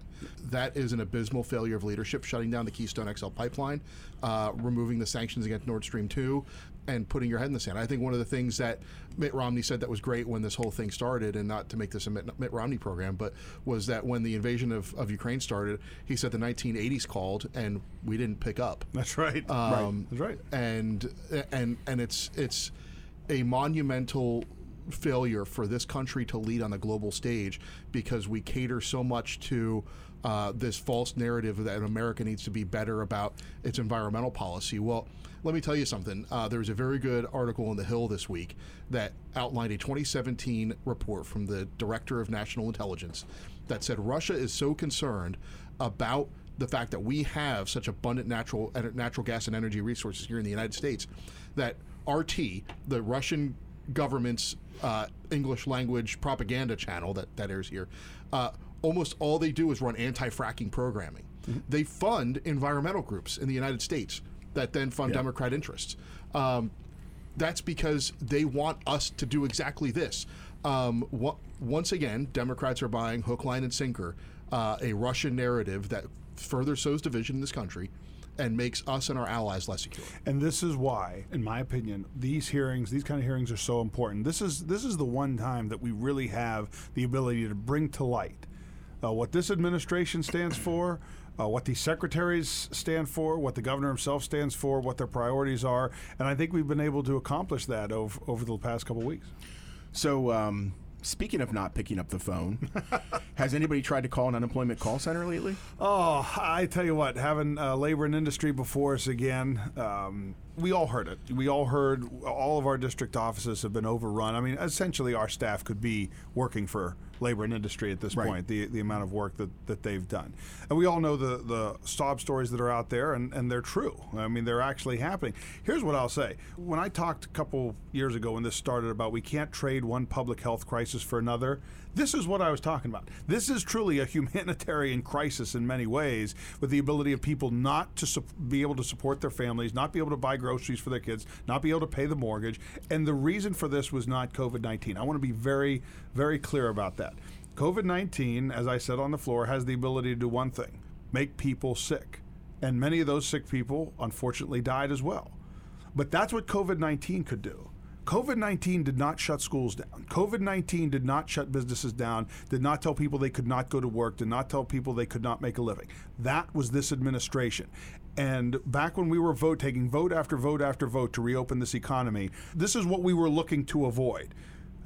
That 0.51 0.77
is 0.77 0.93
an 0.93 1.01
abysmal 1.01 1.43
failure 1.43 1.75
of 1.75 1.83
leadership, 1.83 2.23
shutting 2.23 2.49
down 2.49 2.65
the 2.65 2.71
Keystone 2.71 3.13
XL 3.13 3.29
pipeline, 3.29 3.81
uh, 4.23 4.51
removing 4.55 4.99
the 4.99 5.05
sanctions 5.05 5.45
against 5.45 5.67
Nord 5.67 5.83
Stream 5.83 6.07
2, 6.07 6.45
and 6.87 7.07
putting 7.07 7.29
your 7.29 7.39
head 7.39 7.47
in 7.47 7.53
the 7.53 7.59
sand. 7.59 7.77
I 7.77 7.85
think 7.85 8.01
one 8.01 8.13
of 8.13 8.19
the 8.19 8.25
things 8.25 8.57
that 8.57 8.79
Mitt 9.17 9.33
Romney 9.33 9.61
said 9.61 9.81
that 9.81 9.89
was 9.89 9.99
great 9.99 10.25
when 10.27 10.41
this 10.41 10.55
whole 10.55 10.71
thing 10.71 10.91
started, 10.91 11.35
and 11.35 11.47
not 11.47 11.69
to 11.69 11.77
make 11.77 11.91
this 11.91 12.07
a 12.07 12.09
Mitt, 12.09 12.39
Mitt 12.39 12.53
Romney 12.53 12.77
program, 12.77 13.15
but 13.15 13.33
was 13.65 13.87
that 13.87 14.05
when 14.05 14.23
the 14.23 14.35
invasion 14.35 14.71
of, 14.71 14.93
of 14.95 15.11
Ukraine 15.11 15.39
started, 15.39 15.79
he 16.05 16.15
said 16.15 16.31
the 16.31 16.37
1980s 16.37 17.07
called, 17.07 17.49
and 17.53 17.81
we 18.05 18.17
didn't 18.17 18.39
pick 18.39 18.59
up. 18.59 18.85
That's 18.93 19.17
right. 19.17 19.47
Um, 19.49 20.07
That's 20.09 20.21
right. 20.21 20.39
And 20.51 21.13
and 21.51 21.77
and 21.87 21.99
it's 21.99 22.29
it's 22.35 22.71
a 23.29 23.43
monumental 23.43 24.45
failure 24.89 25.45
for 25.45 25.67
this 25.67 25.85
country 25.85 26.25
to 26.25 26.37
lead 26.37 26.61
on 26.61 26.71
the 26.71 26.77
global 26.77 27.11
stage 27.11 27.59
because 27.91 28.27
we 28.27 28.41
cater 28.41 28.81
so 28.81 29.03
much 29.03 29.39
to 29.41 29.83
uh, 30.23 30.51
this 30.55 30.77
false 30.77 31.15
narrative 31.15 31.63
that 31.63 31.81
America 31.81 32.23
needs 32.23 32.43
to 32.43 32.49
be 32.49 32.63
better 32.63 33.01
about 33.01 33.33
its 33.63 33.79
environmental 33.79 34.31
policy. 34.31 34.79
Well, 34.79 35.07
let 35.43 35.53
me 35.53 35.61
tell 35.61 35.75
you 35.75 35.85
something. 35.85 36.25
Uh, 36.31 36.47
there 36.47 36.59
was 36.59 36.69
a 36.69 36.73
very 36.73 36.99
good 36.99 37.25
article 37.31 37.69
in 37.71 37.77
The 37.77 37.83
Hill 37.83 38.07
this 38.07 38.27
week 38.27 38.57
that 38.89 39.13
outlined 39.35 39.71
a 39.71 39.77
2017 39.77 40.73
report 40.85 41.25
from 41.25 41.45
the 41.45 41.65
Director 41.77 42.19
of 42.19 42.29
National 42.29 42.67
Intelligence 42.67 43.25
that 43.67 43.83
said 43.83 43.99
Russia 43.99 44.33
is 44.33 44.51
so 44.51 44.73
concerned 44.73 45.37
about 45.79 46.27
the 46.57 46.67
fact 46.67 46.91
that 46.91 46.99
we 46.99 47.23
have 47.23 47.69
such 47.69 47.87
abundant 47.87 48.27
natural 48.27 48.71
natural 48.95 49.23
gas 49.23 49.47
and 49.47 49.55
energy 49.55 49.79
resources 49.79 50.25
here 50.25 50.39
in 50.39 50.43
the 50.43 50.49
United 50.49 50.73
States 50.73 51.05
that 51.55 51.75
RT, 52.07 52.37
the 52.87 53.01
Russian 53.01 53.55
government's 53.93 54.55
uh, 54.83 55.07
English 55.31 55.67
language 55.67 56.19
propaganda 56.21 56.75
channel 56.75 57.13
that, 57.13 57.35
that 57.37 57.49
airs 57.51 57.69
here, 57.69 57.87
uh, 58.33 58.51
almost 58.81 59.15
all 59.19 59.39
they 59.39 59.51
do 59.51 59.71
is 59.71 59.81
run 59.81 59.95
anti-fracking 59.95 60.71
programming. 60.71 61.23
They 61.69 61.83
fund 61.83 62.41
environmental 62.43 63.01
groups 63.01 63.37
in 63.37 63.47
the 63.47 63.53
United 63.53 63.81
States 63.81 64.21
that 64.53 64.73
then 64.73 64.91
fund 64.91 65.13
Democrat 65.13 65.53
interests. 65.53 65.95
Um, 66.35 66.71
that's 67.37 67.61
because 67.61 68.11
they 68.21 68.43
want 68.43 68.79
us 68.85 69.11
to 69.11 69.25
do 69.25 69.45
exactly 69.45 69.91
this. 69.91 70.25
Um, 70.65 71.05
once 71.61 71.91
again, 71.93 72.27
Democrats 72.33 72.81
are 72.81 72.87
buying 72.89 73.21
hook, 73.21 73.45
line, 73.45 73.63
and 73.63 73.73
sinker 73.73 74.15
uh, 74.51 74.77
a 74.81 74.91
Russian 74.93 75.35
narrative 75.35 75.89
that 75.89 76.05
further 76.35 76.75
sows 76.75 77.01
division 77.01 77.35
in 77.35 77.41
this 77.41 77.51
country 77.51 77.89
and 78.39 78.55
makes 78.55 78.83
us 78.87 79.09
and 79.09 79.17
our 79.17 79.27
allies 79.27 79.67
less 79.67 79.83
secure. 79.83 80.05
And 80.25 80.41
this 80.41 80.63
is 80.63 80.75
why, 80.75 81.25
in 81.31 81.43
my 81.43 81.59
opinion, 81.59 82.05
these 82.15 82.47
hearings, 82.47 82.91
these 82.91 83.03
kind 83.03 83.19
of 83.19 83.25
hearings 83.25 83.51
are 83.51 83.57
so 83.57 83.81
important. 83.81 84.23
This 84.23 84.41
is 84.41 84.65
this 84.65 84.83
is 84.85 84.97
the 84.97 85.05
one 85.05 85.37
time 85.37 85.69
that 85.69 85.81
we 85.81 85.91
really 85.91 86.27
have 86.27 86.89
the 86.93 87.03
ability 87.03 87.47
to 87.47 87.55
bring 87.55 87.89
to 87.89 88.03
light 88.03 88.45
uh, 89.03 89.11
what 89.11 89.31
this 89.31 89.51
administration 89.51 90.23
stands 90.23 90.57
for, 90.57 90.99
uh, 91.39 91.47
what 91.47 91.65
these 91.65 91.79
secretaries 91.79 92.69
stand 92.71 93.07
for, 93.07 93.37
what 93.37 93.55
the 93.55 93.61
governor 93.61 93.89
himself 93.89 94.23
stands 94.23 94.55
for, 94.55 94.79
what 94.79 94.97
their 94.97 95.07
priorities 95.07 95.63
are, 95.63 95.91
and 96.19 96.27
I 96.27 96.35
think 96.35 96.53
we've 96.53 96.67
been 96.67 96.79
able 96.79 97.03
to 97.03 97.15
accomplish 97.17 97.65
that 97.67 97.91
over 97.91 98.19
over 98.27 98.45
the 98.45 98.57
past 98.57 98.85
couple 98.85 99.01
of 99.01 99.07
weeks. 99.07 99.27
So, 99.91 100.31
um, 100.31 100.73
speaking 101.01 101.41
of 101.41 101.53
not 101.53 101.73
picking 101.73 101.99
up 101.99 102.09
the 102.09 102.19
phone, 102.19 102.69
has 103.35 103.53
anybody 103.53 103.81
tried 103.81 104.03
to 104.03 104.09
call 104.09 104.27
an 104.29 104.35
unemployment 104.35 104.79
call 104.79 104.99
center 104.99 105.25
lately? 105.25 105.55
Oh, 105.79 106.29
I 106.37 106.65
tell 106.65 106.85
you 106.85 106.95
what, 106.95 107.17
having 107.17 107.57
uh, 107.57 107.75
labor 107.75 108.05
and 108.05 108.15
industry 108.15 108.51
before 108.51 108.95
us 108.95 109.07
again, 109.07 109.59
um, 109.77 110.35
we 110.55 110.71
all 110.71 110.87
heard 110.87 111.07
it. 111.07 111.19
We 111.31 111.47
all 111.47 111.65
heard 111.65 112.05
all 112.23 112.57
of 112.57 112.65
our 112.65 112.77
district 112.77 113.15
offices 113.15 113.61
have 113.61 113.73
been 113.73 113.85
overrun. 113.85 114.35
I 114.35 114.41
mean, 114.41 114.57
essentially, 114.57 115.13
our 115.13 115.29
staff 115.29 115.63
could 115.63 115.79
be 115.79 116.09
working 116.33 116.67
for 116.67 116.95
labor 117.19 117.43
and 117.43 117.53
industry 117.53 117.91
at 117.91 117.99
this 117.99 118.15
Right. 118.15 118.27
point, 118.27 118.47
the, 118.47 118.65
the 118.65 118.79
amount 118.79 119.03
of 119.03 119.13
work 119.13 119.37
that, 119.37 119.49
that 119.67 119.83
they've 119.83 120.07
done. 120.07 120.33
And 120.69 120.77
we 120.77 120.85
all 120.85 120.99
know 120.99 121.15
the, 121.15 121.37
the 121.37 121.75
sob 121.85 122.19
stories 122.21 122.51
that 122.51 122.61
are 122.61 122.69
out 122.69 122.89
there, 122.89 123.13
and, 123.13 123.33
and 123.33 123.51
they're 123.51 123.61
true. 123.61 124.01
I 124.17 124.27
mean, 124.27 124.45
they're 124.45 124.61
actually 124.61 124.97
happening. 124.97 125.33
Here's 125.63 125.83
what 125.83 125.95
I'll 125.95 126.09
say. 126.09 126.35
When 126.55 126.79
I 126.79 126.89
talked 126.89 127.25
a 127.25 127.29
couple 127.29 127.75
years 127.91 128.15
ago 128.15 128.33
when 128.33 128.43
this 128.43 128.55
started 128.55 128.89
about 128.89 129.11
we 129.11 129.21
can't 129.21 129.51
trade 129.51 129.83
one 129.85 130.05
public 130.05 130.41
health 130.41 130.67
crisis 130.67 131.01
for 131.01 131.19
another, 131.19 131.59
this 131.95 132.13
is 132.13 132.27
what 132.27 132.43
I 132.43 132.51
was 132.51 132.59
talking 132.59 132.91
about. 132.91 133.09
This 133.27 133.49
is 133.49 133.63
truly 133.63 133.97
a 133.99 134.05
humanitarian 134.05 135.01
crisis 135.01 135.55
in 135.55 135.65
many 135.65 135.87
ways, 135.87 136.35
with 136.61 136.69
the 136.69 136.77
ability 136.77 137.11
of 137.11 137.21
people 137.21 137.49
not 137.49 137.95
to 137.95 138.05
sup- 138.05 138.23
be 138.49 138.61
able 138.61 138.75
to 138.75 138.83
support 138.83 139.19
their 139.19 139.31
families, 139.31 139.73
not 139.73 139.91
be 139.93 139.99
able 139.99 140.11
to 140.11 140.17
buy 140.17 140.37
groceries 140.37 140.79
for 140.79 140.91
their 140.91 140.99
kids, 140.99 141.25
not 141.47 141.61
be 141.63 141.71
able 141.71 141.79
to 141.79 141.87
pay 141.87 142.05
the 142.05 142.15
mortgage. 142.15 142.59
And 142.91 143.07
the 143.07 143.13
reason 143.15 143.53
for 143.53 143.67
this 143.67 143.91
was 143.91 144.07
not 144.07 144.31
COVID 144.33 144.61
19. 144.61 144.95
I 144.95 145.01
want 145.03 145.15
to 145.15 145.21
be 145.27 145.31
very, 145.31 145.81
very 146.13 146.37
clear 146.37 146.69
about 146.69 146.97
that. 146.97 147.06
COVID 147.55 147.85
19, 147.85 148.51
as 148.51 148.67
I 148.67 148.77
said 148.77 148.99
on 148.99 149.11
the 149.11 149.17
floor, 149.17 149.45
has 149.45 149.65
the 149.65 149.73
ability 149.73 150.09
to 150.09 150.19
do 150.19 150.27
one 150.27 150.51
thing 150.51 150.79
make 151.11 151.37
people 151.37 151.73
sick. 151.73 152.21
And 152.61 152.79
many 152.79 152.99
of 152.99 153.07
those 153.07 153.25
sick 153.25 153.47
people, 153.49 153.93
unfortunately, 153.99 154.61
died 154.61 154.91
as 154.91 155.01
well. 155.01 155.31
But 155.95 156.11
that's 156.11 156.33
what 156.33 156.47
COVID 156.47 156.79
19 156.79 157.23
could 157.23 157.41
do. 157.41 157.69
COVID 158.05 158.37
19 158.37 158.83
did 158.83 158.97
not 158.97 159.19
shut 159.19 159.41
schools 159.41 159.75
down. 159.75 160.05
COVID 160.09 160.39
19 160.39 160.89
did 160.89 161.03
not 161.03 161.29
shut 161.29 161.51
businesses 161.51 161.91
down, 161.91 162.27
did 162.49 162.61
not 162.61 162.81
tell 162.81 162.93
people 162.93 163.19
they 163.19 163.29
could 163.29 163.47
not 163.47 163.69
go 163.69 163.81
to 163.81 163.87
work, 163.87 164.15
did 164.15 164.29
not 164.29 164.49
tell 164.49 164.63
people 164.63 164.93
they 164.93 165.05
could 165.05 165.21
not 165.21 165.41
make 165.41 165.57
a 165.57 165.61
living. 165.61 165.87
That 166.19 166.53
was 166.55 166.71
this 166.71 166.91
administration. 166.93 167.67
And 168.15 168.59
back 168.65 168.97
when 168.97 169.09
we 169.09 169.19
were 169.19 169.33
vote 169.33 169.59
taking 169.59 169.89
vote 169.89 170.13
after 170.13 170.37
vote 170.37 170.61
after 170.61 170.87
vote 170.87 171.11
to 171.13 171.21
reopen 171.21 171.59
this 171.59 171.75
economy, 171.75 172.29
this 172.55 172.75
is 172.75 172.85
what 172.85 173.03
we 173.03 173.13
were 173.13 173.29
looking 173.29 173.65
to 173.65 173.87
avoid. 173.87 174.33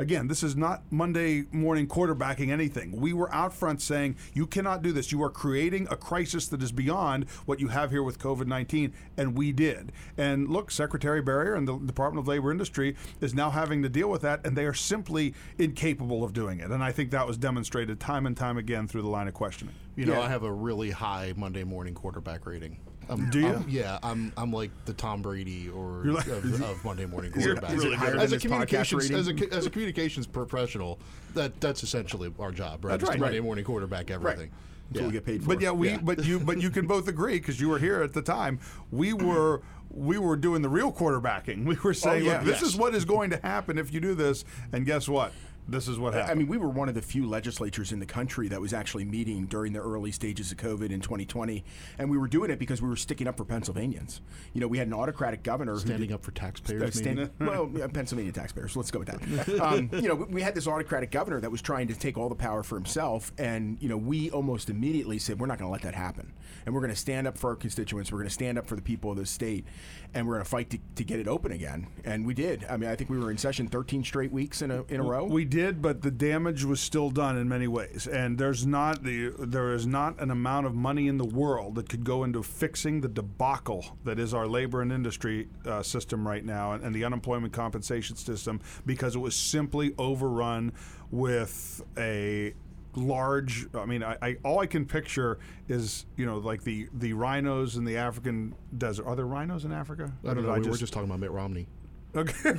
Again, 0.02 0.28
this 0.28 0.42
is 0.42 0.56
not 0.56 0.82
Monday 0.90 1.44
morning 1.52 1.86
quarterbacking 1.86 2.50
anything. 2.50 2.92
We 2.92 3.14
were 3.14 3.32
out 3.32 3.54
front 3.54 3.84
saying, 3.84 4.16
you 4.34 4.48
cannot 4.48 4.82
do 4.82 4.92
this. 4.92 5.12
You 5.12 5.22
are 5.22 5.30
creating 5.30 5.88
a 5.92 5.96
crisis 5.96 6.48
that 6.48 6.64
is 6.64 6.72
beyond 6.72 7.30
what 7.46 7.60
you 7.60 7.68
have 7.68 7.92
here 7.92 8.02
with 8.02 8.18
COVID 8.18 8.48
19. 8.48 8.94
And 9.16 9.38
we 9.38 9.52
did. 9.52 9.92
And 10.18 10.50
look, 10.50 10.72
Secretary 10.72 11.22
Berrier 11.22 11.56
and 11.56 11.68
the 11.68 11.78
Department 11.78 12.24
of 12.24 12.28
Labor 12.28 12.52
Industry 12.52 12.96
is 13.20 13.36
now 13.36 13.52
having 13.52 13.84
to 13.84 13.90
deal 13.90 14.10
with 14.10 14.24
that, 14.24 14.44
and 14.44 14.58
they 14.58 14.66
are 14.66 14.74
simply 14.74 15.36
incapable 15.60 16.24
of 16.24 16.34
doing 16.34 16.62
it. 16.62 16.72
And 16.72 16.84
I 16.84 16.92
think 16.92 17.12
that 17.12 17.28
was 17.28 17.38
demonstrated 17.38 18.00
time 18.00 18.26
and 18.26 18.36
time 18.36 18.58
again 18.58 18.88
through 18.88 19.04
the 19.04 19.08
line 19.08 19.28
of 19.28 19.36
questioning. 19.36 19.76
You 19.96 20.08
know, 20.08 20.14
Yeah. 20.14 20.22
I 20.22 20.30
have 20.30 20.42
a 20.42 20.52
really 20.52 20.90
high 20.90 21.36
Monday 21.38 21.64
morning 21.64 21.94
quarterback 21.94 22.48
rating. 22.48 22.78
Um, 23.12 23.30
Do 23.30 23.40
you? 23.40 23.48
I'm- 23.48 23.66
yeah, 23.68 24.00
I'm 24.02 24.32
I'm 24.38 24.54
like 24.54 24.72
the 24.86 24.94
Tom 24.94 25.22
Brady 25.22 25.70
or 25.70 26.04
like- 26.06 26.28
of, 26.28 26.62
of 26.62 26.84
Monday 26.86 27.06
morning 27.06 27.34
You're 27.36 27.56
really 27.56 27.96
as 27.98 28.32
a 28.32 28.40
communications 28.40 29.12
as 29.12 29.28
a, 29.28 29.34
as 29.54 29.66
a 29.66 29.70
communications 29.70 30.26
professional, 30.28 30.98
that 31.34 31.60
that's 31.60 31.84
essentially 31.84 32.34
our 32.40 32.52
job, 32.52 32.86
right? 32.86 32.92
That's 33.00 33.10
right. 33.10 33.20
Monday 33.20 33.40
Right. 33.40 33.46
morning 33.46 33.66
quarterback 33.66 34.10
everything. 34.12 34.50
Until 34.90 35.08
we 35.08 35.14
get 35.14 35.26
paid 35.26 35.42
for 35.42 35.50
But 35.50 35.62
yeah, 35.62 35.72
we 35.72 35.98
but 35.98 36.26
you 36.26 36.40
but 36.40 36.62
you 36.62 36.70
can 36.70 36.88
both 36.88 37.08
agree 37.08 37.40
because 37.40 37.60
you 37.60 37.68
were 37.70 37.80
here 37.80 38.02
at 38.02 38.14
the 38.14 38.22
time. 38.22 38.60
We 38.92 39.14
were 39.14 39.62
we 39.90 40.18
were 40.18 40.38
doing 40.38 40.62
the 40.62 40.70
real 40.70 40.92
quarterbacking. 40.92 41.66
We 41.66 41.76
were 41.84 41.94
saying, 41.94 42.24
yeah. 42.26 42.36
look, 42.38 42.44
this 42.46 42.62
Yes. 42.62 42.72
is 42.74 42.76
what 42.78 42.96
is 42.96 43.04
going 43.04 43.30
to 43.32 43.38
happen 43.38 43.78
if 43.78 43.94
you 43.94 44.00
do 44.00 44.16
this, 44.16 44.46
and 44.72 44.86
guess 44.86 45.10
what? 45.10 45.34
This 45.72 45.88
is 45.88 45.98
what 45.98 46.14
happened. 46.14 46.32
I 46.32 46.36
mean, 46.36 46.48
we 46.48 46.58
were 46.58 46.70
one 46.70 46.90
of 46.90 46.96
the 46.96 47.02
few 47.02 47.26
legislatures 47.28 47.92
in 47.92 48.00
the 48.00 48.06
country 48.06 48.48
that 48.50 48.60
was 48.60 48.74
actually 48.74 49.06
meeting 49.06 49.46
during 49.46 49.74
the 49.74 49.80
early 49.80 50.12
stages 50.12 50.52
of 50.52 50.58
COVID 50.58 50.90
in 50.92 51.00
2020, 51.02 51.64
and 51.98 52.10
we 52.10 52.18
were 52.18 52.28
doing 52.28 52.52
it 52.52 52.60
because 52.60 52.82
we 52.82 52.90
were 52.90 52.96
sticking 52.96 53.28
up 53.28 53.38
for 53.38 53.46
Pennsylvanians. 53.46 54.22
You 54.54 54.62
know, 54.62 54.68
we 54.68 54.78
had 54.78 54.88
an 54.88 54.94
autocratic 54.94 55.44
governor 55.44 55.78
Standing 55.80 56.10
did- 56.10 56.14
up 56.16 56.24
for 56.24 56.32
taxpayers. 56.32 56.82
Uh, 56.82 56.86
maybe? 56.86 57.26
stand, 57.26 57.30
well, 57.40 57.70
yeah, 57.74 57.88
Pennsylvania 57.88 58.32
taxpayers. 58.32 58.76
Let's 58.76 58.92
go 58.92 59.00
with 59.00 59.08
that. 59.08 59.62
Um, 59.62 59.90
you 59.94 60.08
know, 60.08 60.16
we- 60.16 60.26
we 60.26 60.42
had 60.42 60.56
this 60.56 60.68
autocratic 60.68 61.12
governor 61.12 61.40
that 61.40 61.52
was 61.52 61.62
trying 61.62 61.88
to 61.88 61.94
take 61.96 62.18
all 62.18 62.28
the 62.30 62.36
power 62.36 62.64
for 62.64 62.76
himself, 62.76 63.32
and 63.38 63.78
you 63.82 63.88
know, 63.90 63.98
we 63.98 64.30
almost 64.32 64.70
immediately 64.70 65.20
said 65.20 65.40
we're 65.40 65.46
not 65.48 65.58
going 65.60 65.68
to 65.68 65.72
let 65.72 65.82
that 65.84 65.94
happen, 65.96 66.34
and 66.66 66.74
we're 66.74 66.82
going 66.82 66.92
to 66.94 67.00
stand 67.00 67.28
up 67.28 67.38
for 67.38 67.52
our 67.52 67.56
constituents. 67.56 68.12
We're 68.12 68.18
going 68.20 68.28
to 68.30 68.34
stand 68.34 68.58
up 68.58 68.66
for 68.68 68.76
the 68.76 68.82
people 68.82 69.12
of 69.12 69.18
the 69.18 69.26
state, 69.26 69.66
and 70.14 70.28
we're 70.28 70.34
going 70.34 70.44
to 70.44 70.50
fight 70.50 70.70
to, 70.72 70.80
to 70.96 71.04
get 71.04 71.20
it 71.20 71.28
open 71.28 71.52
again. 71.52 71.88
And 72.04 72.26
we 72.26 72.34
did. 72.34 72.66
I 72.70 72.78
mean, 72.78 72.90
I 72.90 72.96
think 72.96 73.10
we 73.10 73.18
were 73.18 73.32
in 73.32 73.38
session 73.38 73.68
13 73.68 74.04
straight 74.04 74.32
weeks 74.32 74.62
in 74.62 74.72
a 74.72 74.84
in 74.84 75.00
a 75.00 75.04
row. 75.04 75.26
We 75.26 75.46
did, 75.46 75.82
but 75.82 76.02
the 76.02 76.12
damage 76.12 76.64
was 76.64 76.80
still 76.82 77.10
done 77.10 77.38
in 77.38 77.48
many 77.48 77.68
ways, 77.68 78.08
and 78.08 78.38
there's 78.38 78.66
not 78.66 79.04
the 79.04 79.34
there 79.40 79.74
is 79.74 79.88
not 79.88 80.20
an 80.22 80.32
amount 80.32 80.66
of 80.66 80.76
money 80.76 81.08
in 81.08 81.18
the 81.18 81.26
world 81.26 81.76
that 81.76 81.90
could 81.90 82.04
go 82.04 82.24
into 82.24 82.44
fixing 82.44 83.02
the 83.02 83.08
debacle 83.08 83.98
that 84.04 84.20
is 84.20 84.34
our 84.34 84.48
labor 84.48 84.82
and 84.82 84.92
industry 84.92 85.48
uh, 85.66 85.82
system 85.82 86.28
right 86.28 86.46
now, 86.46 86.74
and, 86.74 86.84
and 86.84 86.96
the 86.96 87.04
unemployment 87.04 87.54
compensation 87.54 88.16
system, 88.16 88.60
because 88.86 89.16
it 89.16 89.20
was 89.20 89.36
simply 89.36 89.94
overrun 89.98 90.74
with 91.10 91.82
a 91.98 92.54
large 92.96 93.68
i 93.74 93.86
mean 93.86 94.04
I, 94.04 94.18
I 94.22 94.38
all 94.44 94.60
i 94.60 94.66
can 94.66 94.86
picture 94.86 95.40
is 95.70 96.06
you 96.18 96.26
know 96.26 96.38
like 96.40 96.64
the 96.64 96.90
the 96.94 97.14
rhinos 97.14 97.78
in 97.78 97.86
the 97.86 97.96
african 97.98 98.54
desert 98.78 99.06
are 99.06 99.16
there 99.16 99.26
rhinos 99.26 99.64
in 99.64 99.72
africa 99.72 100.12
I 100.24 100.28
don't 100.28 100.38
did 100.38 100.46
know. 100.46 100.54
we 100.60 100.70
were 100.70 100.76
just 100.78 100.92
talking 100.92 101.08
about 101.10 101.20
Mitt 101.22 101.32
Romney. 101.32 101.68
okay 102.16 102.34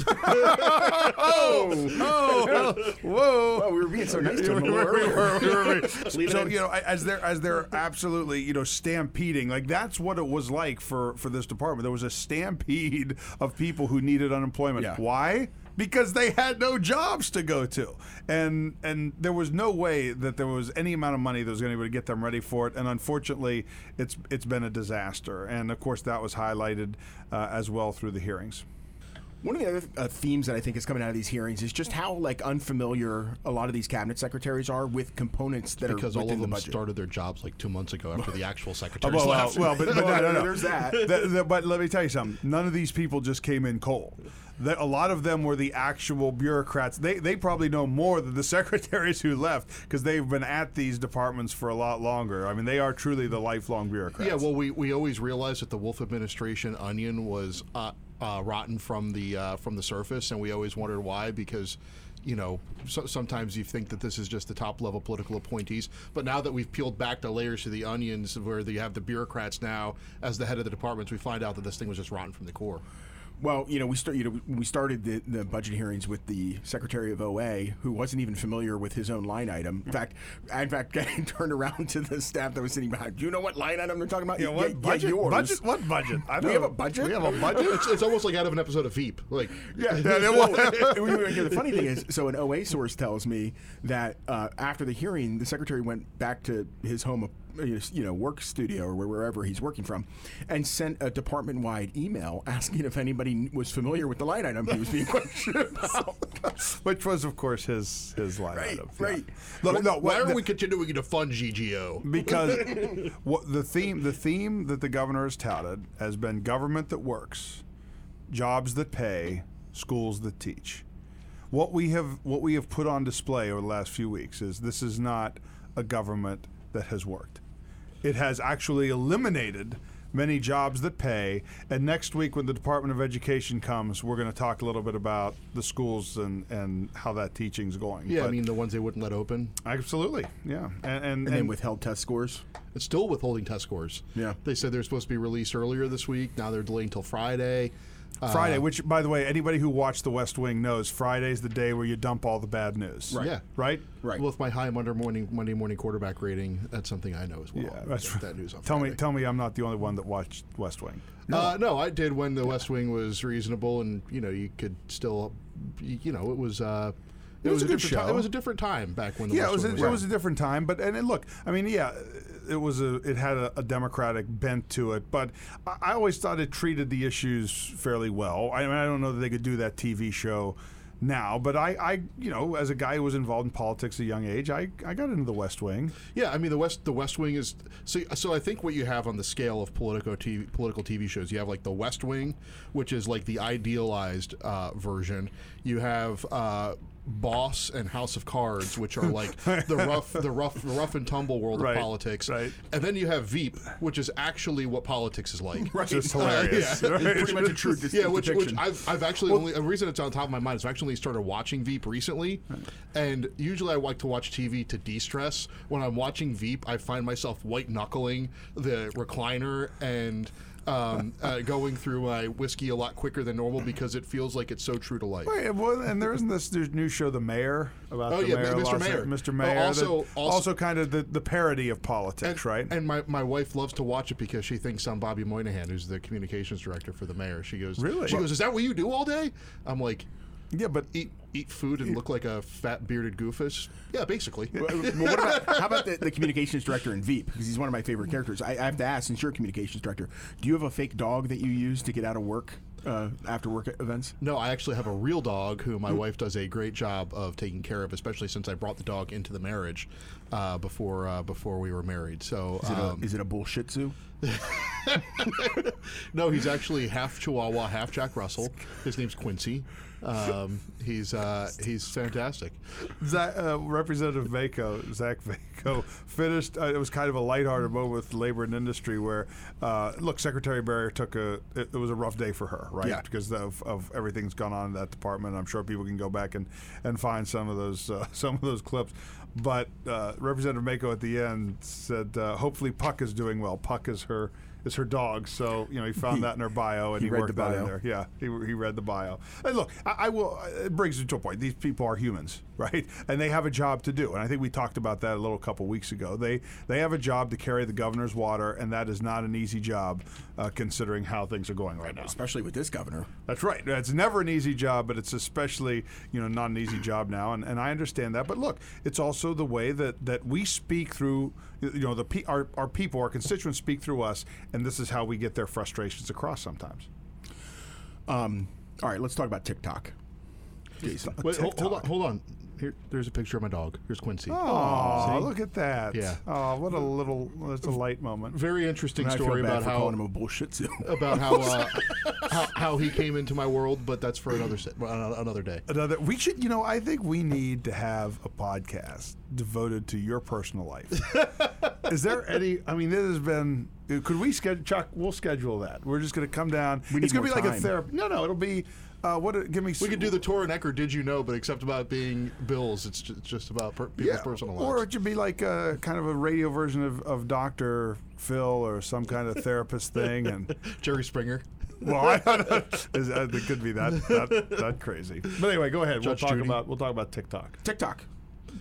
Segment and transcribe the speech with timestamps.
[1.18, 4.62] oh, oh whoa oh, we were being so nice to him.
[4.62, 5.80] we were- we were- we were-
[6.14, 9.98] Leave it so you know, as they're as they're absolutely you know stampeding, like that's
[10.00, 11.82] what it was like for for this department.
[11.82, 14.84] There was a stampede of people who needed unemployment.
[14.84, 14.96] Yeah.
[14.96, 15.48] Why?
[15.76, 17.96] Because they had no jobs to go to,
[18.28, 21.60] and and there was no way that there was any amount of money that was
[21.60, 22.76] going to be able to get them ready for it.
[22.76, 23.64] And unfortunately,
[23.96, 25.46] it's it's been a disaster.
[25.46, 26.94] And of course, that was highlighted
[27.32, 28.64] uh, as well through the hearings.
[29.42, 31.62] One of the other uh, themes that I think is coming out of these hearings
[31.64, 35.88] is just how like unfamiliar a lot of these cabinet secretaries are with components that
[35.92, 38.44] Because are all of them the started their jobs like two months ago after the
[38.52, 39.58] actual secretaries well, well, left.
[39.58, 40.42] well, but, but no, no, no.
[40.42, 40.92] There's that.
[40.92, 42.38] The- the- but let me tell you something.
[42.48, 44.14] None of these people just came in cold.
[44.62, 46.98] The, a lot of them were the actual bureaucrats.
[46.98, 50.98] They, they probably know more than the secretaries who left because they've been at these
[50.98, 52.46] departments for a lot longer.
[52.46, 54.30] I mean, they are truly the lifelong bureaucrats.
[54.30, 58.78] Yeah, well, we, we always realized that the Wolf administration onion was uh, uh, rotten
[58.78, 61.78] from the uh, from the surface, and we always wondered why because.
[62.24, 65.88] You know, so, sometimes you think that this is just the top level political appointees,
[66.14, 69.00] but now that we've peeled back the layers to the onions, where you have the
[69.00, 71.98] bureaucrats now as the head of the departments, we find out that this thing was
[71.98, 72.80] just rotten from the core.
[73.42, 76.58] Well, you know, we start, you know, we started the, the budget hearings with the
[76.62, 79.82] Secretary of OA, who wasn't even familiar with his own line item.
[79.84, 80.14] In fact,
[80.54, 83.16] in fact, I turned around to the staff that was sitting behind.
[83.16, 84.38] Do you know what line item they're talking about?
[84.38, 85.10] Yeah, what yeah, budget?
[85.10, 85.30] yours.
[85.30, 85.64] budget?
[85.64, 86.20] What budget?
[86.28, 87.06] I Do we have a budget?
[87.06, 87.66] We have a budget.
[87.66, 89.20] It's, it's almost like out of an episode of Veep.
[89.28, 93.54] Like, Yeah, Yeah, they well, the funny thing is, so an OA source tells me
[93.82, 97.28] that uh, after the hearing, the secretary went back to his home,
[97.64, 100.06] you know, work studio or wherever he's working from,
[100.48, 104.78] and sent a department-wide email asking if anybody was familiar with the line item he
[104.78, 106.16] was being questioned about.
[106.82, 108.90] Which was, of course, his his line Right, item.
[109.00, 109.06] Yeah.
[109.06, 109.24] right.
[109.62, 112.10] Look, no, why what- are the- we continuing to fund GGO?
[112.10, 116.98] because what the theme the theme that the governor has touted has been government that
[117.00, 117.62] works,
[118.30, 119.42] jobs that pay,
[119.72, 120.84] schools that teach.
[121.50, 124.60] What we have what we have put on display over the last few weeks is
[124.60, 125.38] this is not
[125.76, 127.40] a government that has worked.
[128.02, 129.76] It has actually eliminated
[130.12, 131.42] many jobs that pay.
[131.70, 134.82] And next week, when the Department of Education comes, we're going to talk a little
[134.82, 138.10] bit about the schools and, and how that teaching's going.
[138.10, 139.50] Yeah, I mean the ones they wouldn't let open.
[139.64, 140.68] absolutely, yeah.
[140.82, 142.42] And and, And then withheld test scores.
[142.74, 144.02] It's still withholding test scores.
[144.14, 144.34] Yeah.
[144.44, 146.30] They said they're supposed to be released earlier this week.
[146.36, 147.72] Now they're delayed until Friday.
[148.30, 151.72] Friday, which, by the way, anybody who watched The West Wing knows Friday's the day
[151.72, 153.12] where you dump all the bad news.
[153.16, 153.26] Right.
[153.26, 153.40] Yeah.
[153.56, 153.80] Right?
[154.02, 154.20] Right.
[154.20, 157.64] With my high Monday morning Monday morning quarterback rating, that's something I know as well.
[157.64, 159.96] Yeah, that's Get that news on Tell me, tell me, I'm not the only one
[159.96, 161.00] that watched West Wing.
[161.32, 164.76] Uh, no, I did when the West Wing was reasonable, and you know you could
[164.88, 165.32] still,
[165.80, 166.60] you know, it was.
[166.60, 166.92] Uh,
[167.44, 168.06] it, was a good show.
[168.06, 169.64] it was a different time back when the Yeah, it was.
[169.64, 169.90] A, Wing it was.
[169.90, 171.92] was a different time, but and, and look, I mean, yeah,
[172.48, 172.96] it was a.
[172.96, 175.30] It had a, a democratic bent to it, but
[175.66, 178.50] I, I always thought it treated the issues fairly well.
[178.52, 180.56] I, mean, I don't know that they could do that TV show
[181.02, 184.04] now, but I, I, you know, as a guy who was involved in politics at
[184.04, 185.90] a young age, I, I got into the West Wing.
[186.14, 188.84] Yeah, I mean the West the West Wing is so so I think what you
[188.84, 192.04] have on the scale of political TV, political TV shows, you have like the West
[192.04, 192.36] Wing,
[192.72, 195.28] which is like the idealized uh, version.
[195.64, 200.54] You have uh, Boss and House of Cards, which are like the rough the rough
[200.62, 202.28] the rough and tumble world Right, of politics.
[202.28, 202.52] right.
[202.72, 205.74] And then you have Veep, which is actually what politics is like.
[205.74, 205.88] Right.
[205.88, 206.80] Just Uh, hilarious.
[206.80, 206.88] yeah.
[206.90, 207.02] right?
[207.02, 208.54] It's pretty much a true dis- Yeah, which, which.
[208.56, 210.94] I've, I've actually only a reason it's on top of my mind is I've actually
[210.94, 212.40] started watching Veep recently,
[212.94, 215.48] and usually I like to watch TV to de-stress.
[215.68, 220.30] When I'm watching Veep, I find myself white knuckling the recliner and
[220.66, 224.50] um, uh, going through my whiskey a lot quicker than normal because it feels like
[224.50, 225.26] it's so true to life.
[225.26, 228.34] Wait, well, and there isn't this there's new show, The Mayor, about Oh, the yeah,
[228.36, 228.78] mayor, Mr.
[228.78, 229.04] Mayor.
[229.04, 229.28] Mr.
[229.30, 229.58] Oh, Mayor.
[229.58, 232.66] also- also- also kind of the, the parody of politics, And, right?
[232.70, 235.86] and my, my wife loves to watch it because she thinks I'm Bobby Moynihan, who's
[235.88, 237.42] the communications director for the mayor.
[237.42, 238.06] She goes, Really?
[238.08, 239.32] She goes, is that what you do all day?
[239.66, 240.06] I'm like,
[240.52, 243.68] yeah, but eat eat food and look like a fat bearded goofus.
[243.92, 244.50] Yeah, basically.
[244.52, 247.26] Well, what about, how about the, the communications director in Veep?
[247.26, 248.42] Because he's one of my favorite characters.
[248.42, 250.10] I, I have to ask, since you're a communications director,
[250.42, 252.52] do you have a fake dog that you use to get out of work
[252.84, 254.12] uh, after work events?
[254.20, 257.34] No, I actually have a real dog who my wife does a great job of
[257.36, 259.88] taking care of, especially since I brought the dog into the marriage
[260.32, 262.22] uh, before uh, before we were married.
[262.22, 263.92] So Is it, a, um, is it a bullshit zoo?
[266.12, 268.48] no, he's actually half Chihuahua, half Jack Russell.
[268.84, 269.64] His name's Quincy.
[270.04, 272.52] Um, he's uh, he's fantastic.
[273.04, 276.58] Zach, uh, Representative Mako, Zach Mako, finished.
[276.58, 279.26] Uh, it was kind of a lighthearted moment with labor and industry, where
[279.60, 281.34] uh, look, Secretary Berrier took a.
[281.54, 282.88] It, it was a rough day for her, right?
[282.88, 283.00] Yeah.
[283.00, 285.36] Because of, of everything that's gone on in that department.
[285.36, 286.46] I'm sure people can go back and,
[286.84, 288.92] and find some of those uh, some of those clips.
[289.36, 293.56] But uh, Representative Mako at the end said, uh, "Hopefully, Puck is doing well.
[293.56, 294.30] Puck is her."
[294.64, 297.20] Is her dog, so you know he found that in her bio and he he,
[297.20, 297.80] worked that in there.
[297.84, 299.18] Yeah, he, he read the bio.
[299.44, 300.38] And look, I, I will.
[300.64, 301.40] It brings me to a point.
[301.40, 302.86] These people are humans, right?
[303.08, 304.12] And they have a job to do.
[304.12, 306.16] And I think we talked about that a little couple weeks ago.
[306.16, 309.34] They they have a job to carry the governor's water, and that is not an
[309.34, 310.02] easy job,
[310.38, 312.04] uh, considering how things are going right now.
[312.04, 313.06] Especially with this governor.
[313.26, 313.66] That's right.
[313.66, 317.32] It's never an easy job, but it's especially you know not an easy job now,
[317.32, 318.26] and, and I understand that.
[318.26, 322.24] But look, it's also the way that, that we speak through you know the pe-
[322.24, 325.46] our our people, our constituents speak through us, and this is how we get their
[325.46, 326.88] frustrations across sometimes.
[328.08, 328.48] Um,
[328.82, 329.92] all right, let's talk about TikTok.
[330.80, 331.14] Jason.
[331.22, 332.20] Wait, hold, hold on, hold on.
[332.62, 333.76] Here, there's a picture of my dog.
[333.88, 334.30] Here's Quincy.
[334.32, 335.24] Oh, See?
[335.24, 335.96] look at that!
[335.96, 336.14] Yeah.
[336.28, 338.36] Oh, what a little, that's a light moment.
[338.36, 340.68] Very interesting I feel story bad about for how calling him a bullshit zoo.
[340.86, 341.66] about how, uh,
[342.30, 345.60] how how he came into my world, but that's for another se- well, another day.
[345.66, 349.98] Another, we should, you know, I think we need to have a podcast devoted to
[349.98, 350.86] your personal life.
[351.90, 352.58] Is there any?
[352.68, 353.68] I mean, this has been.
[353.88, 354.62] Could we schedule?
[354.62, 355.84] Chuck, we'll schedule that.
[355.84, 356.84] We're just going to come down.
[356.94, 357.60] We it's going to be like a time.
[357.60, 357.96] therapy.
[357.96, 358.64] No, no, it'll be.
[359.04, 359.50] Uh, what?
[359.50, 359.74] Give me.
[359.80, 360.74] We could do the Tor and Ecker.
[360.74, 361.22] Did you know?
[361.22, 364.66] But except about being bills, it's just, it's just about per, people's personal lives.
[364.66, 368.44] Or it should be like a kind of a radio version of, of Doctor Phil
[368.44, 371.42] or some kind of therapist thing, and Jerry Springer.
[371.80, 372.56] well, I don't know.
[372.56, 375.18] Uh, it could be that, that that crazy.
[375.18, 375.96] But anyway, go ahead.
[375.96, 376.46] Judge we'll talk Judy.
[376.46, 377.62] about we'll talk about TikTok.
[377.64, 378.04] TikTok.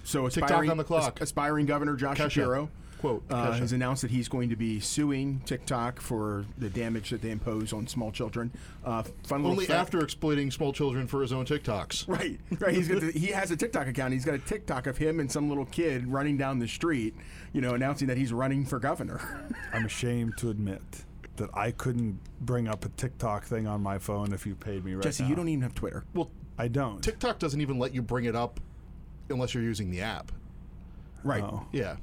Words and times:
So 0.04 0.28
TikTok 0.28 0.68
on 0.68 0.78
the 0.78 0.84
clock. 0.84 1.22
aspiring 1.22 1.68
Governor 1.68 1.96
Josh 1.96 2.18
Kesha. 2.18 2.32
Shapiro 2.32 2.70
Quote, 3.02 3.24
uh, 3.32 3.54
has 3.54 3.74
announced 3.74 4.04
that 4.04 4.12
he's 4.12 4.30
going 4.30 4.50
to 4.50 4.56
be 4.56 4.80
suing 4.80 5.42
TikTok 5.46 6.00
for 6.00 6.46
the 6.60 6.70
damage 6.70 7.10
that 7.10 7.22
they 7.22 7.32
impose 7.32 7.74
on 7.74 7.88
small 7.88 8.12
children. 8.12 8.52
Uh, 8.86 9.02
fun 9.24 9.44
Only 9.44 9.66
fact- 9.66 9.80
after 9.80 10.04
exploiting 10.04 10.52
small 10.52 10.72
children 10.72 11.08
for 11.08 11.22
his 11.22 11.34
own 11.34 11.46
TikToks. 11.46 12.08
Right, 12.12 12.40
right. 12.60 12.76
He's 12.76 12.88
got 12.88 13.02
the, 13.02 13.12
he 13.12 13.28
has 13.28 13.50
a 13.52 13.58
TikTok 13.58 13.88
account. 13.88 14.14
He's 14.14 14.26
got 14.26 14.36
a 14.36 14.40
TikTok 14.40 14.86
of 14.86 14.98
him 14.98 15.20
and 15.20 15.32
some 15.32 15.50
little 15.50 15.66
kid 15.66 16.08
running 16.08 16.38
down 16.38 16.60
the 16.60 16.68
street, 16.68 17.16
you 17.54 17.62
know, 17.62 17.74
announcing 17.74 18.08
that 18.10 18.18
he's 18.18 18.32
running 18.32 18.66
for 18.66 18.78
governor. 18.80 19.20
I'm 19.74 19.86
ashamed 19.86 20.38
to 20.38 20.50
admit 20.50 20.82
that 21.38 21.50
I 21.54 21.72
couldn't 21.72 22.20
bring 22.42 22.68
up 22.68 22.86
a 22.86 22.90
TikTok 22.90 23.46
thing 23.46 23.66
on 23.66 23.82
my 23.82 23.98
phone 23.98 24.32
if 24.34 24.46
you 24.46 24.54
paid 24.56 24.86
me 24.86 24.94
right 24.94 25.04
Jesse, 25.04 25.24
now. 25.24 25.30
you 25.30 25.36
don't 25.36 25.48
even 25.50 25.64
have 25.64 25.74
Twitter. 25.74 26.04
Well, 26.14 26.30
I 26.60 26.68
don't. 26.68 27.02
TikTok 27.02 27.40
doesn't 27.40 27.62
even 27.62 27.80
let 27.80 27.96
you 27.96 28.02
bring 28.04 28.26
it 28.26 28.36
up 28.36 28.60
unless 29.30 29.54
you're 29.56 29.64
using 29.64 29.90
the 29.90 30.02
app. 30.02 30.32
Right. 31.24 31.44
Oh. 31.44 31.66
Yeah. 31.72 31.96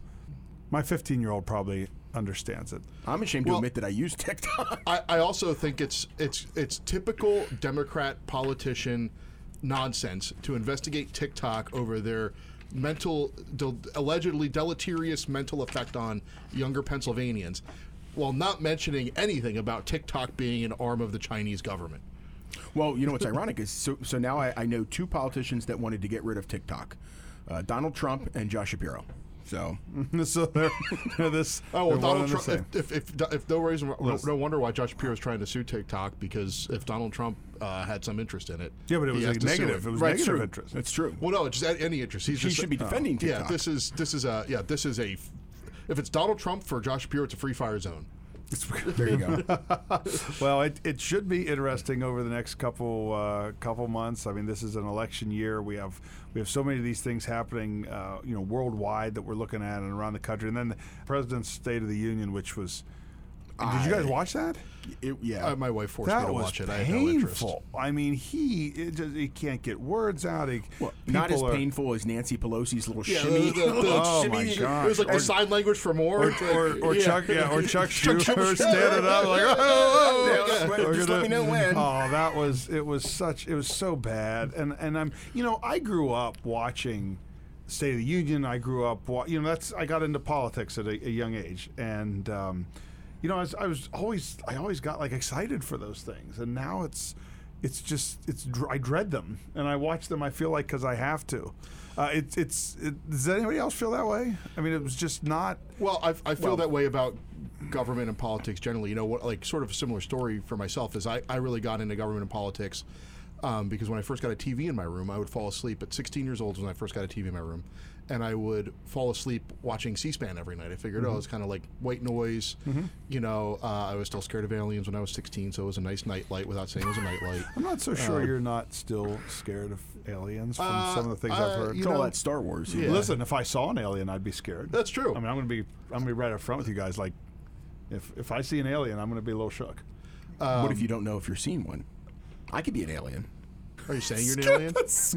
My 0.70 0.82
15 0.82 1.20
year 1.20 1.30
old 1.30 1.46
probably 1.46 1.88
understands 2.14 2.72
it. 2.72 2.82
I'm 3.06 3.22
ashamed 3.22 3.46
to 3.46 3.56
admit 3.56 3.74
that 3.74 3.84
I 3.84 3.88
use 3.88 4.14
TikTok. 4.14 4.80
I, 4.86 5.00
I 5.08 5.18
also 5.18 5.54
think 5.54 5.80
it's 5.80 6.08
it's 6.18 6.46
it's 6.56 6.80
typical 6.80 7.44
Democrat 7.60 8.24
politician 8.26 9.10
nonsense 9.62 10.32
to 10.42 10.54
investigate 10.54 11.12
TikTok 11.12 11.72
over 11.74 12.00
their 12.00 12.32
mental 12.72 13.32
del- 13.56 13.78
allegedly 13.94 14.48
deleterious 14.48 15.28
mental 15.28 15.62
effect 15.62 15.96
on 15.96 16.20
younger 16.52 16.82
Pennsylvanians 16.82 17.62
while 18.14 18.32
not 18.32 18.60
mentioning 18.60 19.10
anything 19.16 19.58
about 19.58 19.86
TikTok 19.86 20.36
being 20.36 20.64
an 20.64 20.72
arm 20.72 21.00
of 21.00 21.12
the 21.12 21.18
Chinese 21.18 21.62
government. 21.62 22.02
Well, 22.74 22.96
you 22.98 23.06
know 23.06 23.12
what's 23.12 23.26
ironic 23.26 23.58
is 23.60 23.70
so, 23.70 23.96
so 24.02 24.18
now 24.18 24.38
I, 24.38 24.52
I 24.56 24.66
know 24.66 24.84
two 24.84 25.06
politicians 25.06 25.66
that 25.66 25.78
wanted 25.78 26.02
to 26.02 26.08
get 26.08 26.24
rid 26.24 26.36
of 26.36 26.48
TikTok 26.48 26.96
uh, 27.48 27.62
Donald 27.62 27.94
Trump 27.94 28.30
and 28.34 28.50
Josh 28.50 28.70
Shapiro. 28.70 29.04
So, 29.48 29.78
so 30.24 30.46
they're, 30.46 30.70
they're 31.16 31.30
this. 31.30 31.62
Oh 31.74 31.86
well, 31.88 31.98
Donald 31.98 32.28
Trump. 32.28 32.48
If, 32.74 32.92
if, 32.92 33.10
if, 33.20 33.32
if 33.32 33.48
no 33.48 33.58
reason, 33.58 33.88
no, 34.00 34.18
no 34.24 34.36
wonder 34.36 34.58
why 34.60 34.72
Josh 34.72 34.90
Shapiro 34.90 35.12
is 35.12 35.18
trying 35.18 35.38
to 35.40 35.46
sue 35.46 35.64
TikTok 35.64 36.18
because 36.18 36.66
if 36.70 36.84
Donald 36.84 37.12
Trump 37.12 37.36
uh, 37.60 37.84
had 37.84 38.04
some 38.04 38.20
interest 38.20 38.50
in 38.50 38.60
it. 38.60 38.72
Yeah, 38.88 38.98
but 38.98 39.08
it 39.08 39.12
was 39.12 39.24
negative. 39.24 39.86
it. 39.86 39.88
It 39.88 39.92
was 39.92 40.00
Right, 40.00 40.16
negative 40.16 40.42
interest. 40.42 40.74
That's 40.74 40.92
true. 40.92 41.16
Well, 41.20 41.30
no, 41.32 41.48
just 41.48 41.64
any 41.80 42.00
interest. 42.00 42.26
He's 42.26 42.38
She 42.40 42.48
just 42.48 42.60
should 42.60 42.70
be 42.70 42.76
defending 42.76 43.18
Yeah, 43.20 43.38
TikTok. 43.38 43.48
this 43.48 43.66
is 43.66 43.90
this 43.92 44.14
is 44.14 44.24
a 44.24 44.44
yeah 44.48 44.62
this 44.62 44.84
is 44.84 45.00
a. 45.00 45.16
If 45.88 45.98
it's 45.98 46.10
Donald 46.10 46.38
Trump 46.38 46.62
for 46.64 46.80
Josh 46.80 47.02
Shapiro, 47.02 47.24
it's 47.24 47.34
a 47.34 47.38
free 47.38 47.54
fire 47.54 47.78
zone. 47.78 48.04
There 48.96 49.10
you 49.10 49.16
go. 49.18 49.42
Well, 50.40 50.62
it, 50.62 50.80
it 50.84 51.00
should 51.00 51.28
be 51.28 51.46
interesting 51.46 52.02
over 52.02 52.22
the 52.22 52.30
next 52.30 52.54
couple 52.54 53.12
uh, 53.12 53.52
couple 53.60 53.86
months. 53.88 54.26
I 54.26 54.32
mean, 54.32 54.46
this 54.46 54.62
is 54.62 54.76
an 54.76 54.86
election 54.86 55.30
year. 55.30 55.60
We 55.60 55.76
have 55.76 56.00
we 56.32 56.40
have 56.40 56.48
so 56.48 56.64
many 56.64 56.78
of 56.78 56.84
these 56.84 57.00
things 57.00 57.24
happening, 57.24 57.86
uh, 57.88 58.18
you 58.24 58.34
know, 58.34 58.40
worldwide 58.40 59.14
that 59.16 59.22
we're 59.22 59.34
looking 59.34 59.62
at 59.62 59.80
and 59.80 59.92
around 59.92 60.14
the 60.14 60.18
country. 60.18 60.48
And 60.48 60.56
then 60.56 60.68
the 60.68 60.76
President's 61.06 61.50
State 61.50 61.82
of 61.82 61.88
the 61.88 61.96
Union, 61.96 62.32
which 62.32 62.56
was. 62.56 62.84
Did 63.58 63.84
you 63.84 63.90
guys 63.92 64.04
watch 64.06 64.32
that? 64.34 64.56
It- 65.02 65.16
yeah. 65.20 65.46
Uh, 65.48 65.56
my 65.56 65.68
wife 65.68 65.90
forced 65.90 66.14
me 66.16 66.24
to 66.26 66.32
was 66.32 66.44
watch 66.44 66.60
it. 66.62 66.70
I 66.70 66.78
had 66.78 66.94
no 66.94 67.08
interest. 67.10 67.40
painful. 67.42 67.62
I 67.78 67.90
mean, 67.90 68.14
he 68.14 68.68
it 68.68 68.94
just, 68.94 69.14
he 69.14 69.28
can't 69.28 69.60
get 69.60 69.78
words 69.78 70.24
out. 70.24 70.48
He, 70.48 70.62
Well, 70.80 70.94
not 71.06 71.30
as 71.30 71.36
people 71.36 71.48
are- 71.50 71.54
painful 71.54 71.92
as 71.92 72.06
Nancy 72.06 72.38
Pelosi's 72.38 72.88
little 72.88 73.04
Yeah, 73.04 73.18
shimmy. 73.18 73.50
the- 73.50 73.66
the- 73.66 73.82
the- 73.82 73.82
Oh 74.02 74.22
shimmy. 74.22 74.34
my 74.46 74.54
God. 74.56 74.86
It 74.86 74.88
was 74.88 74.98
like 74.98 75.08
Or- 75.08 75.12
the 75.14 75.20
sign 75.20 75.50
language 75.50 75.76
for 75.78 75.92
more. 75.92 76.30
Or, 76.30 76.32
or, 76.54 76.78
or 76.82 76.94
Yeah. 76.94 77.04
Chuck, 77.04 77.28
yeah, 77.28 77.50
or 77.52 77.60
Chuck 77.74 77.90
Chuck 77.90 78.16
Schumer 78.16 78.54
Schumer. 78.54 78.56
standing 78.56 79.04
up 79.06 79.26
like, 79.26 79.42
oh, 79.42 79.54
oh, 79.58 80.28
oh, 80.40 80.66
Yeah, 80.78 80.84
We're 80.86 80.94
just 80.94 81.08
let 81.10 81.22
me 81.22 81.28
know 81.28 81.44
when. 81.44 81.74
Oh, 81.76 82.08
that 82.10 82.34
was 82.34 82.70
it. 82.70 82.86
Was 82.86 83.04
such 83.10 83.46
it 83.46 83.54
was 83.54 83.68
so 83.68 83.94
bad, 83.94 84.54
and 84.54 84.74
and 84.80 84.96
I'm 84.98 85.12
you 85.34 85.42
know 85.44 85.60
I 85.62 85.80
grew 85.80 86.12
up 86.12 86.38
watching 86.44 87.18
State 87.66 87.90
of 87.92 87.98
the 87.98 88.04
Union. 88.04 88.46
I 88.46 88.56
grew 88.56 88.86
up, 88.86 89.06
wa- 89.06 89.26
you 89.26 89.38
know, 89.42 89.46
that's 89.46 89.74
I 89.74 89.84
got 89.84 90.02
into 90.02 90.18
politics 90.18 90.78
at 90.78 90.86
a, 90.86 90.92
a 91.06 91.10
young 91.10 91.34
age, 91.34 91.68
and 91.76 92.26
um, 92.30 92.66
you 93.22 93.28
know, 93.28 93.36
I 93.36 93.40
was, 93.40 93.54
I 93.54 93.66
was 93.66 93.88
always 93.92 94.38
I 94.46 94.56
always 94.56 94.80
got 94.80 95.00
like 95.00 95.12
excited 95.12 95.64
for 95.64 95.76
those 95.76 96.02
things, 96.02 96.38
and 96.38 96.54
now 96.54 96.82
it's 96.82 97.14
it's 97.62 97.80
just 97.82 98.18
it's 98.28 98.46
I 98.70 98.78
dread 98.78 99.10
them, 99.10 99.40
and 99.54 99.66
I 99.66 99.76
watch 99.76 100.08
them. 100.08 100.22
I 100.22 100.30
feel 100.30 100.50
like 100.50 100.66
because 100.66 100.84
I 100.84 100.94
have 100.94 101.26
to. 101.28 101.52
Uh, 101.96 102.10
it's 102.12 102.36
it's 102.36 102.76
it, 102.80 103.10
does 103.10 103.28
anybody 103.28 103.58
else 103.58 103.74
feel 103.74 103.90
that 103.90 104.06
way? 104.06 104.36
I 104.56 104.60
mean, 104.60 104.72
it 104.72 104.82
was 104.82 104.94
just 104.94 105.24
not. 105.24 105.58
Well, 105.80 105.98
I, 106.02 106.14
I 106.24 106.34
feel 106.36 106.56
that 106.56 106.70
way 106.70 106.84
about 106.84 107.16
government 107.70 108.08
and 108.08 108.16
politics 108.16 108.60
generally. 108.60 108.90
You 108.90 108.96
know, 108.96 109.04
what, 109.04 109.24
like 109.24 109.44
sort 109.44 109.64
of 109.64 109.70
a 109.70 109.74
similar 109.74 110.00
story 110.00 110.40
for 110.46 110.56
myself 110.56 110.94
is 110.94 111.06
I, 111.08 111.22
I 111.28 111.36
really 111.36 111.60
got 111.60 111.80
into 111.80 111.96
government 111.96 112.22
and 112.22 112.30
politics 112.30 112.84
um, 113.42 113.68
because 113.68 113.88
when 113.88 113.98
I 113.98 114.02
first 114.02 114.22
got 114.22 114.30
a 114.32 114.36
TV 114.36 114.68
in 114.68 114.74
my 114.76 114.84
room, 114.84 115.10
I 115.10 115.18
would 115.18 115.30
fall 115.30 115.48
asleep 115.48 115.82
at 115.82 115.92
16 115.94 116.24
years 116.24 116.40
old 116.40 116.58
when 116.58 116.68
I 116.68 116.72
first 116.72 116.94
got 116.94 117.04
a 117.04 117.08
TV 117.08 117.26
in 117.28 117.34
my 117.34 117.38
room, 117.40 117.62
and 118.08 118.24
I 118.24 118.34
would 118.34 118.72
fall 118.86 119.10
asleep 119.10 119.52
watching 119.62 119.96
C-SPAN 119.96 120.38
every 120.38 120.56
night. 120.56 120.72
I 120.72 120.76
figured, 120.76 121.04
oh, 121.04 121.16
it's 121.16 121.26
kind 121.26 121.42
of 121.42 121.48
like 121.48 121.62
white 121.80 122.02
noise. 122.02 122.56
You 123.08 123.20
know, 123.20 123.58
uh, 123.62 123.86
I 123.86 123.94
was 123.94 124.06
still 124.08 124.22
scared 124.22 124.44
of 124.44 124.52
aliens 124.52 124.86
when 124.88 124.94
I 124.96 125.00
was 125.00 125.10
16, 125.12 125.52
so 125.52 125.62
it 125.64 125.66
was 125.66 125.76
a 125.78 125.82
nice 125.82 126.06
nightlight 126.06 126.46
without 126.46 126.68
saying 126.68 126.84
it 126.86 126.88
was 126.88 126.98
a 126.98 127.02
nightlight. 127.02 127.42
I'm 127.56 127.62
not 127.62 127.80
so 127.80 127.94
sure 127.94 128.24
you're 128.24 128.40
not 128.40 128.72
still 128.72 129.18
scared 129.28 129.72
of 129.72 129.80
aliens 130.08 130.56
from 130.56 130.66
uh, 130.66 130.94
some 130.94 131.10
of 131.10 131.10
the 131.10 131.28
things 131.28 131.38
uh, 131.38 131.44
I've 131.46 131.58
heard. 131.58 131.74
you 131.76 131.82
It's 131.82 131.88
know- 131.88 132.02
that 132.02 132.16
Star 132.16 132.40
Wars. 132.40 132.74
Yeah. 132.74 132.88
Listen, 132.90 133.20
if 133.20 133.32
I 133.32 133.42
saw 133.42 133.70
an 133.70 133.78
alien, 133.78 134.08
I'd 134.08 134.24
be 134.24 134.32
scared. 134.32 134.72
That's 134.72 134.90
true. 134.90 135.14
I 135.14 135.20
mean, 135.20 135.26
I'm 135.28 135.36
gonna 135.36 135.46
be 135.46 135.60
I'm 135.60 135.66
gonna 136.00 136.06
be 136.06 136.12
right 136.12 136.32
up 136.32 136.40
front 136.40 136.58
with 136.60 136.68
you 136.68 136.74
guys. 136.74 136.96
Like, 136.98 137.12
if 137.90 138.10
if 138.16 138.32
I 138.32 138.40
see 138.40 138.58
an 138.58 138.66
alien, 138.66 138.98
I'm 138.98 139.08
gonna 139.10 139.20
be 139.22 139.32
a 139.32 139.36
little 139.36 139.50
shook. 139.50 139.82
what 140.38 140.70
if 140.72 140.80
you 140.80 140.88
don't 140.88 141.04
know 141.04 141.18
if 141.18 141.28
you're 141.28 141.36
seeing 141.36 141.64
one? 141.64 141.84
I 142.52 142.62
could 142.62 142.74
be 142.74 142.82
an 142.84 142.90
alien. 142.90 143.26
Are 143.88 143.94
you 143.94 144.00
saying 144.02 144.26
you're 144.26 144.38
an 144.38 144.44
alien? 144.44 144.74
it's 144.76 145.14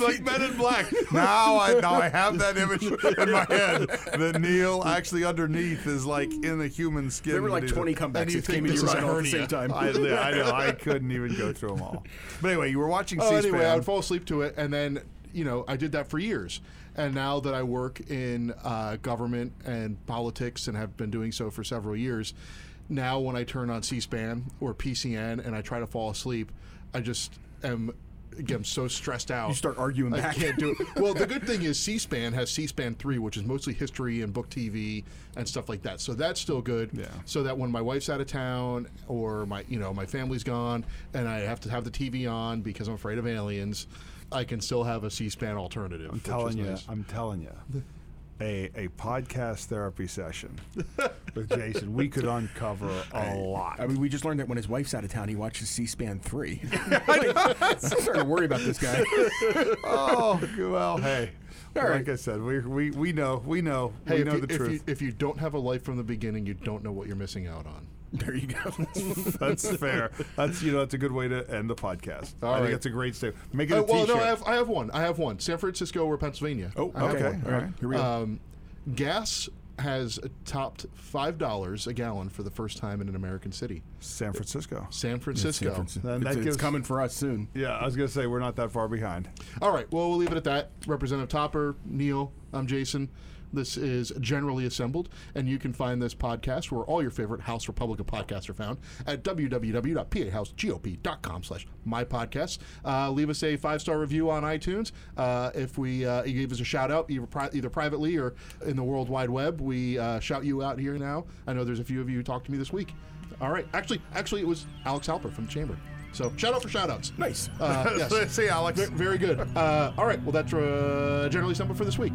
like 0.00 0.20
Men 0.24 0.42
in 0.42 0.56
Black. 0.56 0.92
Now 1.12 1.58
I 1.60 1.78
now 1.80 1.94
I 1.94 2.08
have 2.08 2.38
that 2.38 2.56
image 2.56 2.82
in 2.82 3.30
my 3.30 3.46
head 3.48 3.88
that 3.88 4.40
Neil 4.40 4.82
actually 4.84 5.24
underneath 5.24 5.86
is 5.86 6.04
like 6.04 6.32
in 6.32 6.60
a 6.60 6.66
human 6.66 7.10
skin. 7.10 7.34
There 7.34 7.42
were 7.42 7.50
like 7.50 7.68
20 7.68 7.94
comebacks 7.94 8.30
you 8.30 8.40
that 8.40 8.52
came 8.52 8.64
think 8.64 8.68
into 8.68 8.82
this 8.82 8.82
your 8.82 8.94
mind 8.94 9.04
all 9.04 9.18
at 9.18 9.24
the 9.24 9.30
same 9.30 9.46
time. 9.46 9.72
I, 9.72 9.90
I 9.90 10.32
know 10.32 10.50
I 10.52 10.72
couldn't 10.72 11.12
even 11.12 11.36
go 11.36 11.52
through 11.52 11.70
them 11.76 11.82
all. 11.82 12.04
But 12.42 12.48
anyway, 12.48 12.70
you 12.70 12.78
were 12.80 12.88
watching 12.88 13.20
Oh, 13.20 13.30
C-SPAN. 13.30 13.44
anyway, 13.54 13.66
I 13.66 13.74
would 13.76 13.84
fall 13.84 14.00
asleep 14.00 14.24
to 14.26 14.42
it, 14.42 14.54
and 14.56 14.72
then 14.72 15.00
you 15.32 15.44
know 15.44 15.64
I 15.68 15.76
did 15.76 15.92
that 15.92 16.08
for 16.08 16.18
years. 16.18 16.60
And 16.96 17.14
now 17.14 17.38
that 17.38 17.54
I 17.54 17.62
work 17.62 18.00
in 18.10 18.52
uh, 18.64 18.96
government 19.02 19.52
and 19.64 20.04
politics 20.06 20.66
and 20.66 20.76
have 20.76 20.96
been 20.96 21.10
doing 21.10 21.30
so 21.30 21.48
for 21.48 21.62
several 21.62 21.94
years, 21.94 22.34
now 22.88 23.18
when 23.18 23.36
I 23.36 23.44
turn 23.44 23.70
on 23.70 23.82
C-SPAN 23.82 24.44
or 24.60 24.74
PCN 24.74 25.44
and 25.44 25.54
I 25.54 25.62
try 25.62 25.80
to 25.80 25.86
fall 25.86 26.10
asleep, 26.10 26.50
I 26.94 27.00
just 27.00 27.38
am 27.62 27.92
again 28.38 28.64
so 28.64 28.88
stressed 28.88 29.30
out. 29.30 29.48
You 29.48 29.54
start 29.54 29.78
arguing 29.78 30.14
I 30.14 30.32
can't 30.32 30.58
do 30.58 30.74
it. 30.78 30.86
Well, 30.96 31.14
the 31.14 31.26
good 31.26 31.46
thing 31.46 31.62
is 31.62 31.78
C-SPAN 31.78 32.32
has 32.32 32.50
C-SPAN 32.50 32.94
three, 32.96 33.18
which 33.18 33.36
is 33.36 33.44
mostly 33.44 33.72
history 33.72 34.22
and 34.22 34.32
book 34.32 34.48
TV 34.48 35.04
and 35.36 35.46
stuff 35.46 35.68
like 35.68 35.82
that. 35.82 36.00
So 36.00 36.14
that's 36.14 36.40
still 36.40 36.62
good. 36.62 36.90
Yeah. 36.92 37.06
So 37.24 37.42
that 37.42 37.56
when 37.56 37.70
my 37.70 37.80
wife's 37.80 38.08
out 38.08 38.20
of 38.20 38.26
town 38.26 38.88
or 39.06 39.46
my 39.46 39.64
you 39.68 39.78
know 39.78 39.92
my 39.92 40.06
family's 40.06 40.44
gone 40.44 40.84
and 41.14 41.28
I 41.28 41.40
have 41.40 41.60
to 41.60 41.70
have 41.70 41.84
the 41.84 41.90
TV 41.90 42.30
on 42.30 42.60
because 42.62 42.88
I'm 42.88 42.94
afraid 42.94 43.18
of 43.18 43.26
aliens, 43.26 43.86
I 44.32 44.44
can 44.44 44.60
still 44.60 44.84
have 44.84 45.04
a 45.04 45.10
C-SPAN 45.10 45.56
alternative. 45.56 46.10
I'm 46.12 46.20
telling 46.20 46.58
you, 46.58 46.64
nice. 46.64 46.84
I'm 46.88 47.04
telling 47.04 47.42
you. 47.42 47.82
A, 48.40 48.70
a 48.76 48.88
podcast 48.96 49.64
therapy 49.64 50.06
session 50.06 50.56
with 51.34 51.48
Jason, 51.50 51.92
we 51.92 52.08
could 52.08 52.24
uncover 52.24 52.88
a 53.12 53.34
lot. 53.34 53.80
I 53.80 53.86
mean, 53.88 53.98
we 54.00 54.08
just 54.08 54.24
learned 54.24 54.38
that 54.38 54.46
when 54.48 54.56
his 54.56 54.68
wife's 54.68 54.94
out 54.94 55.02
of 55.02 55.10
town, 55.10 55.28
he 55.28 55.34
watches 55.34 55.68
C-SPAN 55.70 56.20
three. 56.20 56.62
like, 57.08 57.32
I'm 57.60 57.78
starting 57.80 58.14
to 58.14 58.24
worry 58.24 58.44
about 58.46 58.60
this 58.60 58.78
guy. 58.78 59.02
oh 59.84 60.40
well, 60.56 60.98
hey, 60.98 61.32
All 61.74 61.82
like 61.82 61.90
right. 61.90 62.08
I 62.10 62.14
said, 62.14 62.40
we, 62.40 62.60
we 62.60 62.90
we 62.92 63.12
know, 63.12 63.42
we 63.44 63.60
know, 63.60 63.92
Hey, 64.06 64.18
we 64.18 64.24
know 64.24 64.34
you, 64.34 64.40
the 64.42 64.54
if, 64.54 64.60
you, 64.60 64.66
truth. 64.66 64.82
if 64.86 65.02
you 65.02 65.10
don't 65.10 65.38
have 65.40 65.54
a 65.54 65.58
life 65.58 65.82
from 65.82 65.96
the 65.96 66.04
beginning, 66.04 66.46
you 66.46 66.54
don't 66.54 66.84
know 66.84 66.92
what 66.92 67.08
you're 67.08 67.16
missing 67.16 67.48
out 67.48 67.66
on. 67.66 67.88
There 68.12 68.34
you 68.34 68.46
go. 68.46 68.70
that's 69.38 69.76
fair. 69.76 70.10
That's 70.36 70.62
you 70.62 70.72
know, 70.72 70.78
that's 70.78 70.94
a 70.94 70.98
good 70.98 71.12
way 71.12 71.28
to 71.28 71.48
end 71.54 71.68
the 71.68 71.74
podcast. 71.74 72.34
All 72.42 72.54
I 72.54 72.60
think 72.60 72.70
that's 72.72 72.86
a 72.86 72.90
great 72.90 73.14
statement. 73.14 73.54
Make 73.54 73.70
it 73.70 73.74
a 73.74 73.78
Uh, 73.80 73.82
well, 73.82 74.06
t-shirt. 74.06 74.16
no, 74.16 74.22
I 74.22 74.26
have, 74.28 74.42
I 74.44 74.54
have 74.54 74.68
one. 74.68 74.90
I 74.92 75.00
have 75.02 75.18
one. 75.18 75.38
San 75.40 75.58
Francisco 75.58 76.06
or 76.06 76.16
Pennsylvania. 76.16 76.72
Oh, 76.76 76.90
I 76.94 77.02
okay. 77.10 77.38
All 77.46 77.52
right. 77.52 77.68
Here 77.80 77.88
we 77.88 77.96
go. 77.96 78.02
Um, 78.02 78.40
gas 78.94 79.48
has 79.78 80.18
topped 80.44 80.86
five 80.94 81.38
dollars 81.38 81.86
a 81.86 81.92
gallon 81.92 82.28
for 82.28 82.42
the 82.42 82.50
first 82.50 82.78
time 82.78 83.00
in 83.00 83.08
an 83.08 83.14
American 83.14 83.52
city. 83.52 83.82
San 84.00 84.32
Francisco. 84.32 84.86
San 84.90 85.20
Francisco. 85.20 85.66
San 85.66 85.74
Francisco. 85.76 86.08
Then 86.08 86.16
It's, 86.22 86.24
that 86.24 86.36
it's 86.38 86.44
gives- 86.44 86.56
coming 86.56 86.82
for 86.82 87.00
us 87.00 87.14
soon. 87.14 87.46
Yeah, 87.54 87.76
I 87.76 87.84
was 87.84 87.94
gonna 87.94 88.08
say 88.08 88.26
we're 88.26 88.40
not 88.40 88.56
that 88.56 88.72
far 88.72 88.88
behind. 88.88 89.28
All 89.62 89.70
right. 89.72 89.86
Well, 89.92 90.08
we'll 90.08 90.18
leave 90.18 90.32
it 90.32 90.36
at 90.36 90.44
that. 90.44 90.70
Representative 90.86 91.28
Topper, 91.28 91.76
Neil, 91.84 92.32
I'm 92.52 92.66
Jason. 92.66 93.08
This 93.52 93.76
is 93.76 94.12
Generally 94.20 94.66
Assembled, 94.66 95.08
and 95.34 95.48
you 95.48 95.58
can 95.58 95.72
find 95.72 96.00
this 96.02 96.14
podcast 96.14 96.70
where 96.70 96.82
all 96.84 97.00
your 97.02 97.10
favorite 97.10 97.40
House 97.40 97.66
Republican 97.68 98.04
podcasts 98.04 98.48
are 98.50 98.54
found 98.54 98.78
at 99.06 99.22
www.pahousegop.com 99.24 101.42
slash 101.42 101.66
my 101.84 102.04
podcasts. 102.04 102.58
Uh, 102.84 103.10
leave 103.10 103.30
us 103.30 103.42
a 103.42 103.56
five-star 103.56 103.98
review 103.98 104.30
on 104.30 104.42
iTunes. 104.42 104.92
Uh, 105.16 105.50
if 105.54 105.78
we 105.78 106.04
uh, 106.06 106.22
you 106.24 106.34
gave 106.38 106.52
us 106.52 106.60
a 106.60 106.64
shout-out, 106.64 107.10
either, 107.10 107.26
pri- 107.26 107.50
either 107.52 107.70
privately 107.70 108.16
or 108.16 108.34
in 108.66 108.76
the 108.76 108.84
World 108.84 109.08
Wide 109.08 109.30
Web, 109.30 109.60
we 109.60 109.98
uh, 109.98 110.20
shout 110.20 110.44
you 110.44 110.62
out 110.62 110.78
here 110.78 110.98
now. 110.98 111.24
I 111.46 111.52
know 111.52 111.64
there's 111.64 111.80
a 111.80 111.84
few 111.84 112.00
of 112.00 112.08
you 112.08 112.16
who 112.16 112.22
talked 112.22 112.46
to 112.46 112.52
me 112.52 112.58
this 112.58 112.72
week. 112.72 112.94
All 113.40 113.50
right. 113.50 113.66
Actually, 113.74 114.00
actually, 114.14 114.40
it 114.42 114.46
was 114.48 114.66
Alex 114.84 115.06
Halper 115.06 115.32
from 115.32 115.46
the 115.46 115.52
Chamber. 115.52 115.76
So 116.12 116.32
shout-out 116.36 116.62
for 116.62 116.68
shout-outs. 116.68 117.12
Nice. 117.18 117.50
Uh, 117.60 117.94
yes. 118.10 118.32
See, 118.32 118.48
Alex. 118.48 118.80
Ve- 118.80 118.94
Very 118.94 119.18
good. 119.18 119.40
Uh, 119.56 119.92
all 119.98 120.06
right. 120.06 120.22
Well, 120.22 120.32
that's 120.32 120.52
uh, 120.52 121.28
generally 121.30 121.52
assembled 121.52 121.76
for 121.78 121.84
this 121.84 121.98
week, 121.98 122.14